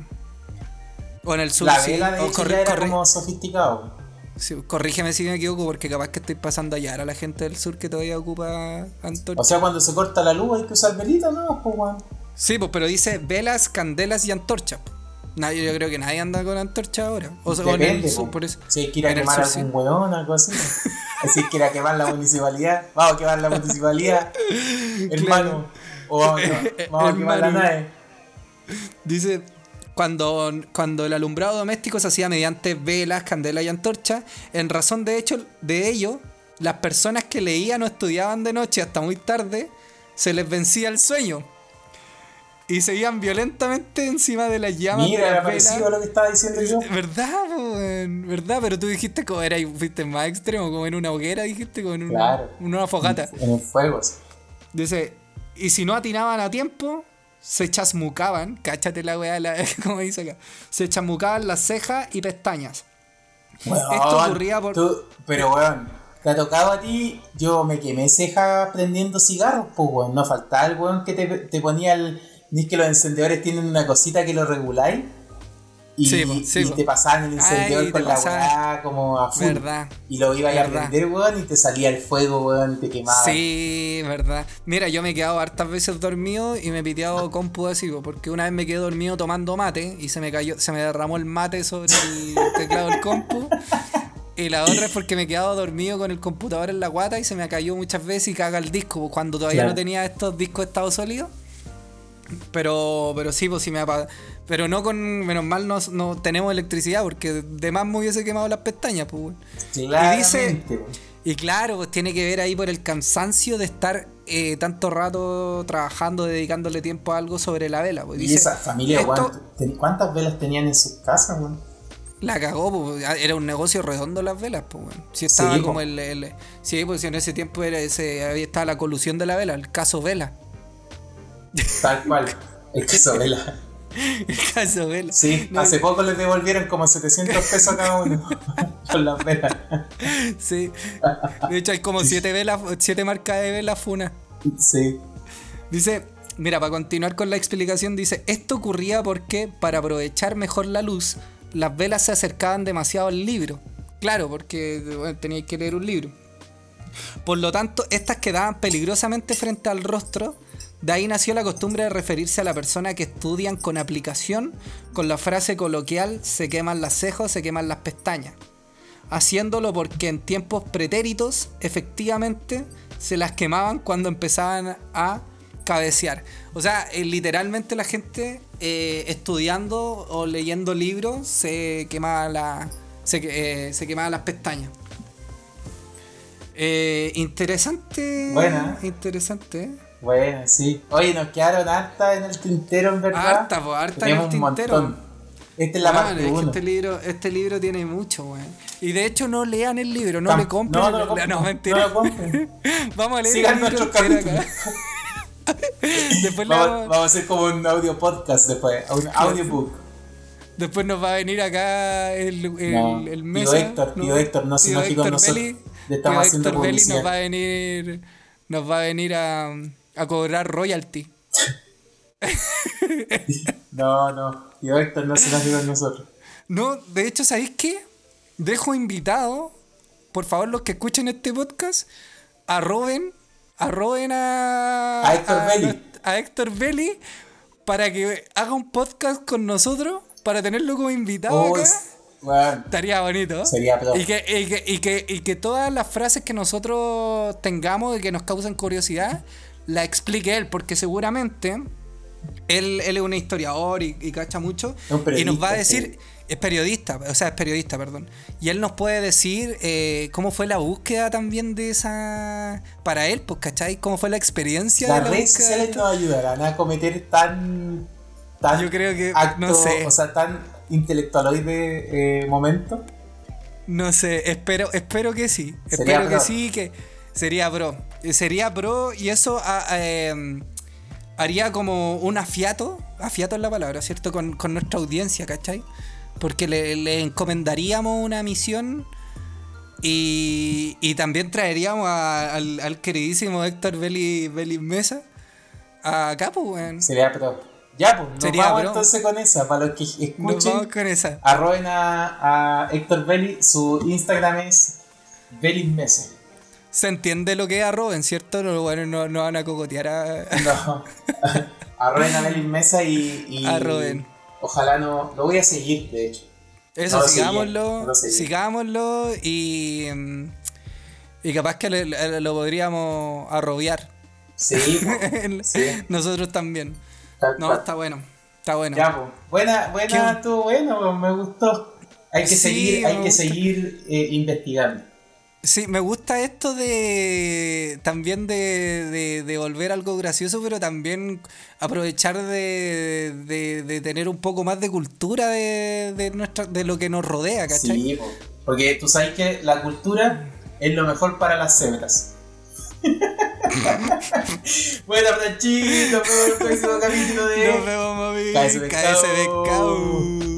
O 1.25 1.35
en 1.35 1.41
el 1.41 1.53
sur, 1.53 1.67
La 1.69 1.79
sí. 1.79 1.93
vela 1.93 2.11
de 2.13 2.21
O 2.21 2.33
corri- 2.33 2.53
era 2.53 2.75
corri- 2.75 2.91
como 2.91 3.07
sofisticado. 3.07 3.97
sí, 4.37 4.57
corrígeme 4.67 5.13
si 5.13 5.23
me 5.23 5.35
equivoco, 5.35 5.65
porque 5.65 5.89
capaz 5.89 6.09
que 6.09 6.19
estoy 6.19 6.35
pasando 6.35 6.75
allá 6.75 6.95
a 6.95 7.05
la 7.05 7.15
gente 7.15 7.45
del 7.45 7.57
sur 7.57 7.79
que 7.79 7.89
todavía 7.89 8.19
ocupa 8.19 8.87
antorchas. 9.03 9.37
O 9.39 9.45
sea, 9.45 9.61
cuando 9.61 9.81
se 9.81 9.95
corta 9.95 10.23
la 10.25 10.33
luz 10.33 10.59
hay 10.61 10.67
que 10.67 10.73
usar 10.73 10.97
velitas, 10.97 11.33
¿no? 11.33 11.63
Pues. 11.63 12.03
Sí, 12.35 12.59
pues, 12.59 12.71
pero 12.73 12.87
dice 12.87 13.19
velas, 13.19 13.69
candelas 13.69 14.25
y 14.25 14.33
antorchas. 14.33 14.81
Nadie, 15.35 15.65
yo 15.65 15.73
creo 15.75 15.89
que 15.89 15.99
nadie 15.99 16.21
anda 16.21 16.45
con 16.45 16.59
antorcha 16.59 17.07
ahora. 17.07 17.31
O 17.45 17.55
sea, 17.55 17.65
Depende, 17.65 18.07
el 18.09 18.13
sur, 18.13 18.27
po. 18.27 18.31
por 18.33 18.45
eso. 18.45 18.59
Si 18.69 18.81
En 18.95 19.07
el 19.07 19.15
quemar 19.15 19.47
sur, 19.47 19.59
algún 19.61 19.75
weón, 19.75 20.15
algo 20.15 20.35
así. 20.35 20.53
Si 21.33 21.41
a 21.63 21.73
quemar 21.73 21.97
la 21.97 22.07
municipalidad, 22.07 22.87
vamos 22.95 23.15
a 23.15 23.17
quemar 23.19 23.41
la 23.41 23.51
municipalidad, 23.51 24.33
hermano. 25.11 25.67
O 26.09 26.19
vamos, 26.19 26.43
a- 26.43 26.63
vamos 26.91 27.15
a 27.15 27.17
quemar 27.17 27.39
la 27.39 27.51
nave. 27.51 27.87
Dice, 29.05 29.43
cuando, 29.95 30.53
cuando 30.73 31.07
el 31.07 31.13
alumbrado 31.13 31.59
doméstico 31.59 31.99
se 32.01 32.09
hacía 32.09 32.29
mediante 32.29 32.75
velas, 32.75 33.23
candelas 33.23 33.65
y 33.65 33.69
antorchas, 33.69 34.25
en 34.53 34.69
razón 34.69 35.05
de 35.05 35.17
hecho 35.19 35.45
de 35.61 35.89
ello, 35.89 36.21
las 36.59 36.75
personas 36.75 37.25
que 37.25 37.41
leían 37.41 37.83
o 37.83 37.87
estudiaban 37.87 38.45
de 38.45 38.53
noche 38.53 38.83
hasta 38.83 39.01
muy 39.01 39.17
tarde, 39.17 39.71
se 40.15 40.33
les 40.33 40.49
vencía 40.49 40.89
el 40.89 40.99
sueño. 40.99 41.43
Y 42.69 42.81
se 42.81 42.95
iban 42.95 43.21
violentamente 43.21 44.07
encima 44.07 44.45
de 44.49 44.59
las 44.59 44.79
llamas 44.79 45.07
Mira, 45.09 45.27
de 45.27 45.31
las 45.33 45.45
parecido 45.45 45.87
a 45.89 45.91
lo 45.91 45.99
que 46.01 46.07
estaba 46.07 46.31
diciendo 46.31 46.63
yo. 46.63 46.79
¿Verdad, 46.91 47.29
po, 47.49 47.73
weón? 47.73 48.27
¿Verdad? 48.29 48.59
Pero 48.63 48.79
tú 48.79 48.87
dijiste 48.87 49.25
como 49.25 49.43
era 49.43 49.59
y 49.59 49.67
fuiste 49.67 50.05
más 50.05 50.27
extremo, 50.29 50.71
como 50.71 50.87
en 50.87 50.95
una 50.95 51.11
hoguera, 51.11 51.43
dijiste, 51.43 51.83
como 51.83 51.95
en 51.97 52.05
una, 52.05 52.13
Claro. 52.15 52.51
una 52.61 52.87
fogata. 52.87 53.29
En 53.41 53.51
el 53.55 53.61
fuego, 53.61 54.03
sí. 54.03 54.15
Dice, 54.73 55.13
y 55.57 55.71
si 55.71 55.85
no 55.85 55.95
atinaban 55.95 56.41
a 56.41 56.51
tiempo, 56.51 57.05
se 57.41 57.69
chasmucaban, 57.71 58.57
cáchate 58.63 59.03
la 59.03 59.19
weá, 59.19 59.39
la, 59.41 59.55
como 59.83 59.99
dice 59.99 60.23
acá, 60.23 60.37
se 60.71 60.89
chasmucaban 60.89 61.47
las 61.47 61.61
cejas 61.61 62.09
y 62.13 62.23
pestañas. 62.23 62.85
Esto 63.65 64.19
ocurría 64.25 64.61
por- 64.61 64.75
tú- 64.75 65.03
pero, 65.27 65.53
weón, 65.55 65.89
te 66.23 66.31
ha 66.31 66.37
tocado 66.37 66.73
a 66.73 66.81
ti, 66.81 67.21
yo 67.35 67.65
me 67.65 67.81
quemé 67.81 68.09
ceja 68.09 68.71
prendiendo 68.73 69.19
cigarros, 69.21 69.67
pues, 69.77 69.89
weón. 69.93 70.15
No 70.15 70.25
faltaba 70.25 70.67
el 70.67 70.79
weón 70.79 71.05
que 71.05 71.13
te, 71.13 71.27
te 71.27 71.61
ponía 71.61 71.95
el. 71.95 72.23
Ni 72.53 72.69
que 72.69 72.77
los 72.77 72.87
encendedores 72.87 73.43
tienen 73.43 73.65
una 73.67 73.85
cosita 73.87 74.25
que 74.25 74.33
lo 74.33 74.45
reguláis. 74.45 75.01
Y, 75.95 76.07
Sí, 76.07 76.25
sí, 76.47 76.61
y 76.61 76.71
te 76.71 76.85
pasaban 76.85 77.25
el 77.25 77.33
encendedor 77.35 77.85
Ay, 77.85 77.91
con 77.93 78.05
la 78.05 78.19
weá 78.19 78.81
como 78.83 79.19
a 79.19 79.31
full. 79.31 79.45
Verdad. 79.45 79.89
Y 80.09 80.17
lo 80.19 80.35
ibas 80.35 80.57
a 80.57 80.65
prender, 80.65 81.07
weón, 81.07 81.39
y 81.39 81.43
te 81.43 81.55
salía 81.57 81.91
el 81.91 81.99
fuego, 81.99 82.47
weón, 82.47 82.75
y 82.75 82.77
te 82.77 82.89
quemaba. 82.89 83.25
Sí, 83.25 84.01
verdad. 84.07 84.47
Mira, 84.65 84.89
yo 84.89 85.03
me 85.03 85.11
he 85.11 85.15
quedado 85.15 85.39
hartas 85.39 85.69
veces 85.69 86.01
dormido 86.01 86.57
y 86.57 86.71
me 86.71 86.79
he 86.79 86.83
piteado 86.83 87.31
compu 87.31 87.67
así, 87.67 87.91
po, 87.91 88.01
porque 88.03 88.31
una 88.31 88.45
vez 88.45 88.53
me 88.53 88.65
quedé 88.65 88.79
dormido 88.79 89.17
tomando 89.19 89.57
mate 89.59 89.97
y 90.01 90.09
se 90.09 90.21
me 90.21 90.33
cayó, 90.33 90.59
se 90.59 90.73
me 90.73 90.79
derramó 90.83 91.19
el 91.19 91.27
mate 91.27 91.63
sobre 91.63 91.93
el 91.93 92.35
teclado 92.57 92.89
del 92.89 93.01
compu. 93.01 93.51
Y 94.35 94.49
la 94.49 94.63
otra 94.65 94.87
es 94.87 94.93
porque 94.93 95.15
me 95.15 95.23
he 95.23 95.27
quedado 95.27 95.55
dormido 95.55 95.99
con 95.99 96.11
el 96.11 96.21
computador 96.21 96.71
en 96.71 96.81
la 96.81 96.89
guata 96.89 97.19
y 97.19 97.25
se 97.25 97.35
me 97.35 97.47
cayó 97.51 97.77
muchas 97.77 98.05
veces 98.05 98.29
y 98.29 98.35
caga 98.35 98.57
el 98.59 98.71
disco, 98.71 99.11
cuando 99.11 99.37
todavía 99.39 99.59
Claro. 99.61 99.71
no 99.71 99.75
tenía 99.75 100.05
estos 100.07 100.39
discos 100.39 100.65
de 100.65 100.69
estado 100.71 100.91
sólido. 100.91 101.29
Pero, 102.53 103.13
pero 103.17 103.33
sí, 103.33 103.49
pues 103.49 103.63
sí 103.63 103.71
me 103.71 103.81
ha 103.81 104.09
Pero 104.47 104.69
no 104.69 104.83
con. 104.83 104.99
Menos 105.27 105.45
mal 105.45 105.67
no, 105.67 105.79
no 105.91 106.17
tenemos 106.21 106.51
electricidad 106.53 107.03
porque 107.03 107.33
de 107.33 107.73
más 107.73 107.87
me 107.87 107.99
hubiese 107.99 108.25
quemado 108.25 108.49
las 108.49 108.59
pestañas, 108.59 109.07
pues. 109.11 109.35
Y 109.75 109.89
dice-. 110.17 110.63
Y 111.25 111.37
claro, 111.37 111.77
pues 111.77 111.91
tiene 111.91 112.13
que 112.13 112.25
ver 112.25 112.41
ahí 112.41 112.57
por 112.57 112.69
el 112.69 112.83
cansancio 112.83 113.57
de 113.57 113.65
estar 113.65 114.09
eh, 114.27 114.57
tanto 114.57 114.91
rato 114.91 115.65
trabajando, 115.67 116.25
dedicándole 116.25 116.83
tiempo 116.83 117.13
a 117.13 117.19
algo 117.19 117.39
sobre 117.39 117.69
la 117.69 117.81
vela. 117.81 118.05
Pues 118.05 118.19
Y 118.21 118.23
dice, 118.23 118.35
esa 118.37 118.57
familia, 118.57 119.01
esto 119.01 119.31
¿cuántas 119.79 120.13
velas 120.15 120.39
tenían 120.39 120.67
en 120.67 120.75
sus 120.75 120.95
casas, 121.05 121.39
weón? 121.39 121.61
La 122.21 122.39
cagó, 122.39 122.71
pues, 122.71 123.05
era 123.19 123.35
un 123.35 123.47
negocio 123.47 123.83
redondo 123.83 124.23
las 124.23 124.41
velas, 124.41 124.65
pues, 124.69 124.85
weón. 124.85 125.05
Si 125.13 125.27
estaba 125.27 125.57
Sí, 125.57 125.61
como 125.63 125.81
el, 125.81 125.99
el- 125.99 126.33
Sí, 126.63 126.85
pues 126.85 127.05
en 127.05 127.15
ese 127.15 127.33
tiempo 127.33 127.63
era 127.63 127.79
ese, 127.79 128.25
ahí 128.25 128.43
estaba 128.43 128.67
la 128.67 128.79
colusión 128.79 129.19
de 129.19 129.27
la 129.27 129.37
vela, 129.37 129.55
el 129.55 129.71
caso 129.71 130.03
vela. 130.03 130.33
Tal 131.81 132.05
cual. 132.05 132.27
El 132.75 132.87
queso 132.87 133.19
vela. 133.19 133.59
El 134.27 134.39
caso 134.55 134.89
vela. 134.89 135.13
Sí, 135.13 135.49
No, 135.51 135.61
hace 135.61 135.79
poco 135.79 136.03
les 136.03 136.17
devolvieron 136.17 136.67
como 136.67 136.87
700 136.87 137.37
pesos 137.37 137.69
a 137.75 137.77
cada 137.77 138.03
uno 138.03 138.27
con 138.91 139.05
las 139.05 139.23
velas. 139.25 139.55
Sí. 140.39 140.73
De 141.51 141.59
hecho 141.59 141.73
hay 141.73 141.81
como 141.81 142.03
siete 142.05 142.33
velas, 142.33 142.61
siete 142.79 143.05
marcas 143.05 143.43
de 143.43 143.51
velas 143.51 143.79
funa. 143.79 144.13
Sí. 144.59 144.99
Dice, 145.71 146.07
mira, 146.39 146.59
para 146.59 146.71
continuar 146.71 147.17
con 147.17 147.31
la 147.31 147.37
explicación, 147.37 147.97
dice, 147.97 148.25
esto 148.27 148.57
ocurría 148.57 149.03
porque 149.03 149.51
para 149.61 149.79
aprovechar 149.79 150.37
mejor 150.37 150.67
la 150.67 150.83
luz, 150.83 151.17
las 151.53 151.77
velas 151.77 152.03
se 152.03 152.13
acercaban 152.13 152.65
demasiado 152.65 153.09
al 153.09 153.27
libro. 153.27 153.61
Claro, 154.01 154.29
porque 154.29 154.83
bueno, 154.97 155.19
teníais 155.19 155.45
que 155.45 155.59
leer 155.59 155.75
un 155.75 155.87
libro. 155.87 156.11
Por 157.25 157.39
lo 157.39 157.53
tanto, 157.53 157.85
estas 157.91 158.19
quedaban 158.19 158.61
peligrosamente 158.61 159.35
frente 159.35 159.71
al 159.71 159.83
rostro. 159.83 160.37
De 160.83 160.93
ahí 160.93 161.07
nació 161.07 161.33
la 161.35 161.45
costumbre 161.45 161.85
de 161.85 161.91
referirse 161.91 162.41
a 162.41 162.45
la 162.45 162.55
persona 162.55 162.95
que 162.95 163.05
estudian 163.05 163.57
con 163.57 163.79
aplicación 163.79 164.53
con 164.93 165.07
la 165.07 165.17
frase 165.17 165.57
coloquial 165.57 166.19
se 166.23 166.49
queman 166.49 166.81
las 166.81 166.93
cejas, 166.95 167.31
se 167.31 167.41
queman 167.41 167.69
las 167.69 167.79
pestañas. 167.79 168.35
Haciéndolo 169.09 169.73
porque 169.73 170.09
en 170.09 170.19
tiempos 170.19 170.65
pretéritos, 170.65 171.51
efectivamente, 171.61 172.65
se 172.99 173.17
las 173.17 173.33
quemaban 173.33 173.79
cuando 173.79 174.09
empezaban 174.09 174.77
a 174.93 175.21
cabecear. 175.65 176.25
O 176.55 176.61
sea, 176.61 176.89
eh, 176.93 177.05
literalmente 177.05 177.77
la 177.77 177.85
gente 177.85 178.41
eh, 178.59 179.05
estudiando 179.07 180.07
o 180.09 180.27
leyendo 180.27 180.75
libros 180.75 181.29
se 181.29 181.87
quemaba, 181.91 182.29
la, 182.29 182.71
se, 183.05 183.21
eh, 183.69 183.73
se 183.73 183.87
quemaba 183.87 184.11
las 184.11 184.23
pestañas. 184.23 184.71
Eh, 186.55 187.13
interesante. 187.15 188.31
Buena. 188.33 188.79
Interesante. 188.83 189.71
Bueno, 190.03 190.43
sí. 190.47 190.83
Oye, 190.91 191.15
nos 191.15 191.29
quedaron 191.29 191.69
hartas 191.69 192.17
en 192.19 192.25
el 192.25 192.39
tintero, 192.39 192.93
en 192.95 193.01
verdad. 193.03 193.27
Harta, 193.27 193.63
po, 193.63 193.73
harta 193.75 194.07
en 194.09 194.17
el 194.17 194.23
un 194.25 194.29
tintero. 194.31 194.75
montón. 194.83 195.13
Esta 195.57 195.79
es 195.79 195.85
la 195.85 195.91
Weón, 195.93 196.05
parte 196.05 196.21
es 196.21 196.27
que 196.27 196.33
1. 196.33 196.41
este 196.47 196.63
libro, 196.63 197.01
este 197.01 197.31
libro 197.31 197.61
tiene 197.61 197.85
mucho, 197.87 198.25
weón. 198.25 198.47
Y 198.81 198.93
de 198.93 199.05
hecho 199.05 199.29
no 199.29 199.45
lean 199.45 199.79
el 199.79 199.93
libro, 199.93 200.21
no 200.21 200.31
Tam- 200.31 200.39
le 200.39 200.49
compren. 200.49 200.83
no, 200.83 200.91
no 200.91 200.99
lo 200.99 201.07
compren, 201.09 201.29
no, 201.29 201.37
no 201.37 201.43
mentira. 201.43 201.87
lo 201.87 201.95
compren. 201.95 202.51
Vamos 202.97 203.19
a 203.19 203.23
leer 203.23 203.35
Sigan 203.35 203.59
el 203.65 203.71
libro 203.71 203.85
acá. 203.85 204.03
después, 206.23 206.49
Vamos, 206.49 206.67
vamos- 206.69 206.89
vamos 206.89 206.99
a 206.99 207.05
hacer 207.05 207.27
como 207.27 207.43
un 207.45 207.67
audio 207.67 207.99
podcast 207.99 208.49
después, 208.49 208.85
un 208.91 209.09
audiobook. 209.15 209.73
después 210.57 210.87
nos 210.87 211.03
va 211.03 211.13
a 211.13 211.17
venir 211.17 211.41
acá 211.43 212.13
el, 212.15 212.45
el, 212.59 212.73
No, 212.73 212.99
el 213.01 213.23
tío 213.23 213.25
Mesa, 213.25 213.59
Héctor, 213.59 213.95
tío 213.95 214.17
Héctor, 214.17 214.47
no 214.47 214.59
se 214.59 214.71
Tío 214.71 214.97
con 215.03 215.11
nosotros. 215.11 215.37
Le 215.89 215.97
estamos 215.97 216.19
tío 216.23 216.29
haciendo 216.29 216.49
Héctor 216.49 216.63
Belli 216.63 216.85
nos 216.87 217.05
va 217.05 217.13
a 217.13 217.19
venir, 217.19 218.01
nos 218.49 218.71
va 218.71 218.79
a 218.79 218.83
venir 218.83 219.15
a, 219.15 219.53
a 219.97 220.07
cobrar 220.07 220.47
royalty. 220.51 221.11
No, 223.73 224.13
no, 224.13 224.51
tío 224.61 224.79
Héctor 224.79 225.07
no 225.07 225.17
se 225.17 225.29
enoje 225.29 225.51
con 225.53 225.67
nosotros. 225.67 226.09
No, 226.49 226.77
de 226.77 227.07
hecho, 227.07 227.25
¿sabéis 227.25 227.51
qué? 227.57 227.85
Dejo 228.39 228.75
invitado, 228.75 229.53
por 230.13 230.25
favor, 230.25 230.49
los 230.49 230.63
que 230.63 230.73
escuchen 230.73 231.09
este 231.09 231.33
podcast, 231.33 231.89
arroben, 232.47 233.13
arroben 233.57 234.13
a, 234.13 235.03
A 235.09 235.15
Héctor 235.15 235.47
Belli. 235.47 235.83
a 236.03 236.19
Héctor 236.19 236.51
Belli 236.51 236.99
para 237.65 237.93
que 237.93 238.25
haga 238.35 238.53
un 238.53 238.71
podcast 238.71 239.25
con 239.25 239.47
nosotros, 239.47 240.03
para 240.23 240.43
tenerlo 240.43 240.75
como 240.77 240.91
invitado 240.91 241.41
Oh, 241.43 241.55
acá. 241.55 241.63
es- 241.63 241.89
bueno, 242.21 242.63
Estaría 242.65 243.01
bonito. 243.01 243.45
Sería. 243.47 243.81
Y 243.97 244.05
que, 244.05 244.25
y, 244.29 244.47
que, 244.47 244.65
y, 244.65 244.79
que, 244.79 245.05
y 245.09 245.21
que 245.23 245.35
todas 245.35 245.73
las 245.73 245.89
frases 245.89 246.23
que 246.23 246.33
nosotros 246.33 247.41
tengamos 247.43 247.99
y 247.99 248.01
que 248.01 248.13
nos 248.13 248.23
causan 248.23 248.55
curiosidad, 248.55 249.25
la 249.67 249.85
explique 249.85 250.37
él, 250.37 250.49
porque 250.49 250.77
seguramente 250.77 251.63
él, 252.49 252.81
él 252.85 252.97
es 252.97 253.03
un 253.03 253.15
historiador 253.15 253.83
y, 253.83 253.97
y 254.01 254.13
cacha 254.13 254.39
mucho. 254.41 254.75
Y 255.17 255.25
nos 255.25 255.43
va 255.43 255.51
a 255.51 255.53
decir, 255.55 255.99
es 256.29 256.37
periodista, 256.37 256.99
o 257.09 257.15
sea, 257.15 257.29
es 257.29 257.35
periodista, 257.35 257.77
perdón. 257.79 258.09
Y 258.41 258.49
él 258.49 258.61
nos 258.61 258.73
puede 258.73 259.01
decir 259.01 259.57
eh, 259.61 260.09
cómo 260.13 260.31
fue 260.31 260.47
la 260.47 260.57
búsqueda 260.59 261.11
también 261.11 261.55
de 261.55 261.71
esa. 261.71 262.63
Para 262.85 263.07
él, 263.07 263.21
pues, 263.21 263.41
¿cachai? 263.41 263.77
¿Cómo 263.77 263.99
fue 263.99 264.09
la 264.11 264.17
experiencia 264.17 264.89
las 264.89 264.99
de 264.99 265.05
la 265.05 265.11
redes 265.11 265.33
sociales 265.33 265.77
nos 265.77 265.97
ayudarán 265.97 266.43
a 266.43 266.57
cometer 266.57 267.07
tan. 267.11 267.87
tan 268.41 268.63
Yo 268.63 268.71
creo 268.71 268.95
que- 268.95 269.13
acto, 269.15 269.41
no 269.41 269.55
sé. 269.55 269.87
O 269.87 269.91
sea, 269.91 270.13
tan 270.13 270.41
intelectualoide 270.71 272.23
eh, 272.23 272.27
momento. 272.27 272.85
No 273.67 273.93
sé, 273.93 274.31
espero, 274.31 274.73
espero 274.73 275.13
que 275.13 275.29
sí. 275.29 275.55
Espero 275.71 276.09
que 276.09 276.19
sí, 276.21 276.51
que 276.51 276.73
sería 277.13 277.51
pro. 277.51 277.77
Sería 278.11 278.53
pro 278.53 278.93
y 278.93 279.09
eso 279.11 279.41
ah, 279.45 279.65
eh, 279.73 280.41
haría 281.17 281.53
como 281.53 281.97
un 281.97 282.19
afiato, 282.19 282.79
afiato 282.99 283.37
es 283.37 283.41
la 283.43 283.51
palabra, 283.51 283.81
¿cierto? 283.83 284.13
Con, 284.13 284.35
con 284.37 284.53
nuestra 284.55 284.79
audiencia, 284.81 285.27
¿cachai? 285.27 285.63
Porque 286.19 286.47
le, 286.49 286.77
le 286.77 287.01
encomendaríamos 287.01 288.05
una 288.05 288.23
misión 288.23 288.87
y, 289.83 290.77
y 290.81 290.95
también 290.95 291.31
traeríamos 291.31 291.87
a- 291.89 292.35
al, 292.35 292.61
al 292.61 292.81
queridísimo 292.81 293.45
Héctor 293.45 293.77
Belli, 293.77 294.29
Belli 294.29 294.59
Mesa 294.59 295.03
acá, 295.83 296.31
pues, 296.33 296.47
weón. 296.47 296.83
Sería 296.83 297.11
pro. 297.13 297.41
Ya, 297.79 297.97
pues, 297.97 298.09
nos 298.11 298.23
Sería 298.23 298.45
vamos 298.53 298.65
entonces 298.67 299.03
con 299.03 299.19
esa. 299.19 299.49
Para 299.49 299.67
los 299.67 299.77
que 299.77 299.85
escuchen, 299.85 300.53
vamos 300.53 300.67
con 300.73 300.87
esa. 300.87 301.19
arroben 301.23 301.67
a, 301.67 302.67
a 302.67 302.71
Héctor 302.71 303.07
Belli. 303.07 303.43
Su 303.43 303.81
Instagram 303.89 304.39
es 304.41 304.81
Belismese. 305.41 306.11
Se 306.73 306.89
entiende 306.89 307.37
lo 307.37 307.47
que 307.47 307.59
es 307.59 307.65
arroben, 307.65 308.03
¿cierto? 308.03 308.43
Los 308.43 308.65
weones 308.65 308.89
no, 308.89 309.07
no 309.09 309.21
van 309.23 309.37
a 309.37 309.45
cocotear 309.45 309.87
a... 309.89 310.25
No. 310.43 310.85
arroben 311.79 312.15
a 312.17 312.21
Belis 312.23 312.45
Mesa 312.45 312.83
y, 312.83 313.27
y 313.29 313.47
Arroben. 313.47 314.07
Ojalá 314.41 314.79
no. 314.79 315.13
Lo 315.17 315.25
voy 315.25 315.39
a 315.39 315.43
seguir, 315.45 315.91
de 315.91 316.07
hecho. 316.09 316.23
Eso, 316.75 316.99
No 316.99 317.07
sigámoslo, 317.07 317.85
no 317.87 317.95
sigámoslo 317.95 319.11
y, 319.23 319.89
mm, 319.95 320.25
y 321.23 321.35
capaz 321.35 321.57
que 321.59 321.69
le- 321.69 321.85
le- 321.85 322.21
lo 322.23 322.33
podríamos 322.33 323.31
arrobiar. 323.31 323.89
Sí. 324.37 325.85
Nosotros 325.89 326.33
también. 326.33 326.75
tal 327.21 327.37
No, 327.39 327.53
está 327.55 327.75
bueno. 327.75 328.03
Está 328.39 328.57
bueno. 328.57 328.77
Ya, 328.77 328.97
pues. 328.97 329.11
Buena, 329.31 329.69
buena, 329.69 330.13
estuvo 330.13 330.45
bueno, 330.45 330.93
me 330.99 331.13
gustó. 331.13 331.77
Hay 332.13 332.23
que 332.23 332.29
Sí, 332.29 332.37
seguir, 332.37 332.87
hay 332.87 332.97
que 333.03 333.11
seguir 333.13 333.85
eh, 333.89 334.09
investigando. 334.13 334.83
Sí, 335.45 335.67
me 335.67 335.81
gusta 335.81 336.21
esto 336.21 336.55
de 336.55 337.81
también 337.83 338.29
de, 338.29 338.87
de, 338.93 339.25
de 339.25 339.39
volver 339.39 339.73
algo 339.73 339.97
gracioso, 339.97 340.41
pero 340.41 340.61
también 340.61 341.21
aprovechar 341.59 342.17
de, 342.17 343.13
de, 343.27 343.65
de 343.65 343.81
tener 343.81 344.09
un 344.09 344.19
poco 344.19 344.45
más 344.45 344.61
de 344.61 344.71
cultura 344.71 345.27
de, 345.31 345.95
de, 345.97 346.13
nuestra, 346.13 346.47
de 346.47 346.63
lo 346.63 346.79
que 346.79 346.89
nos 346.89 347.05
rodea, 347.05 347.49
¿cachai? 347.49 347.83
Sí, 347.83 347.97
po. 347.97 348.09
porque 348.45 348.77
tú 348.77 348.87
sabes 348.87 349.15
que 349.15 349.41
la 349.43 349.63
cultura 349.63 350.31
es 350.61 350.75
lo 350.75 350.87
mejor 350.87 351.19
para 351.19 351.37
las 351.37 351.59
cebras. 351.59 352.15
bueno, 354.87 355.09
Franchito, 355.19 355.99
nos 355.99 356.09
vemos 356.09 356.25
en 356.25 356.31
el 356.31 356.37
próximo 356.39 356.79
capítulo 356.81 357.27
de 357.27 357.49
Nos 357.49 357.67
vemos, 357.67 357.97
mami. 357.97 358.33
KSB. 358.33 358.69
KSB. 358.69 359.27
Kau. 359.45 360.32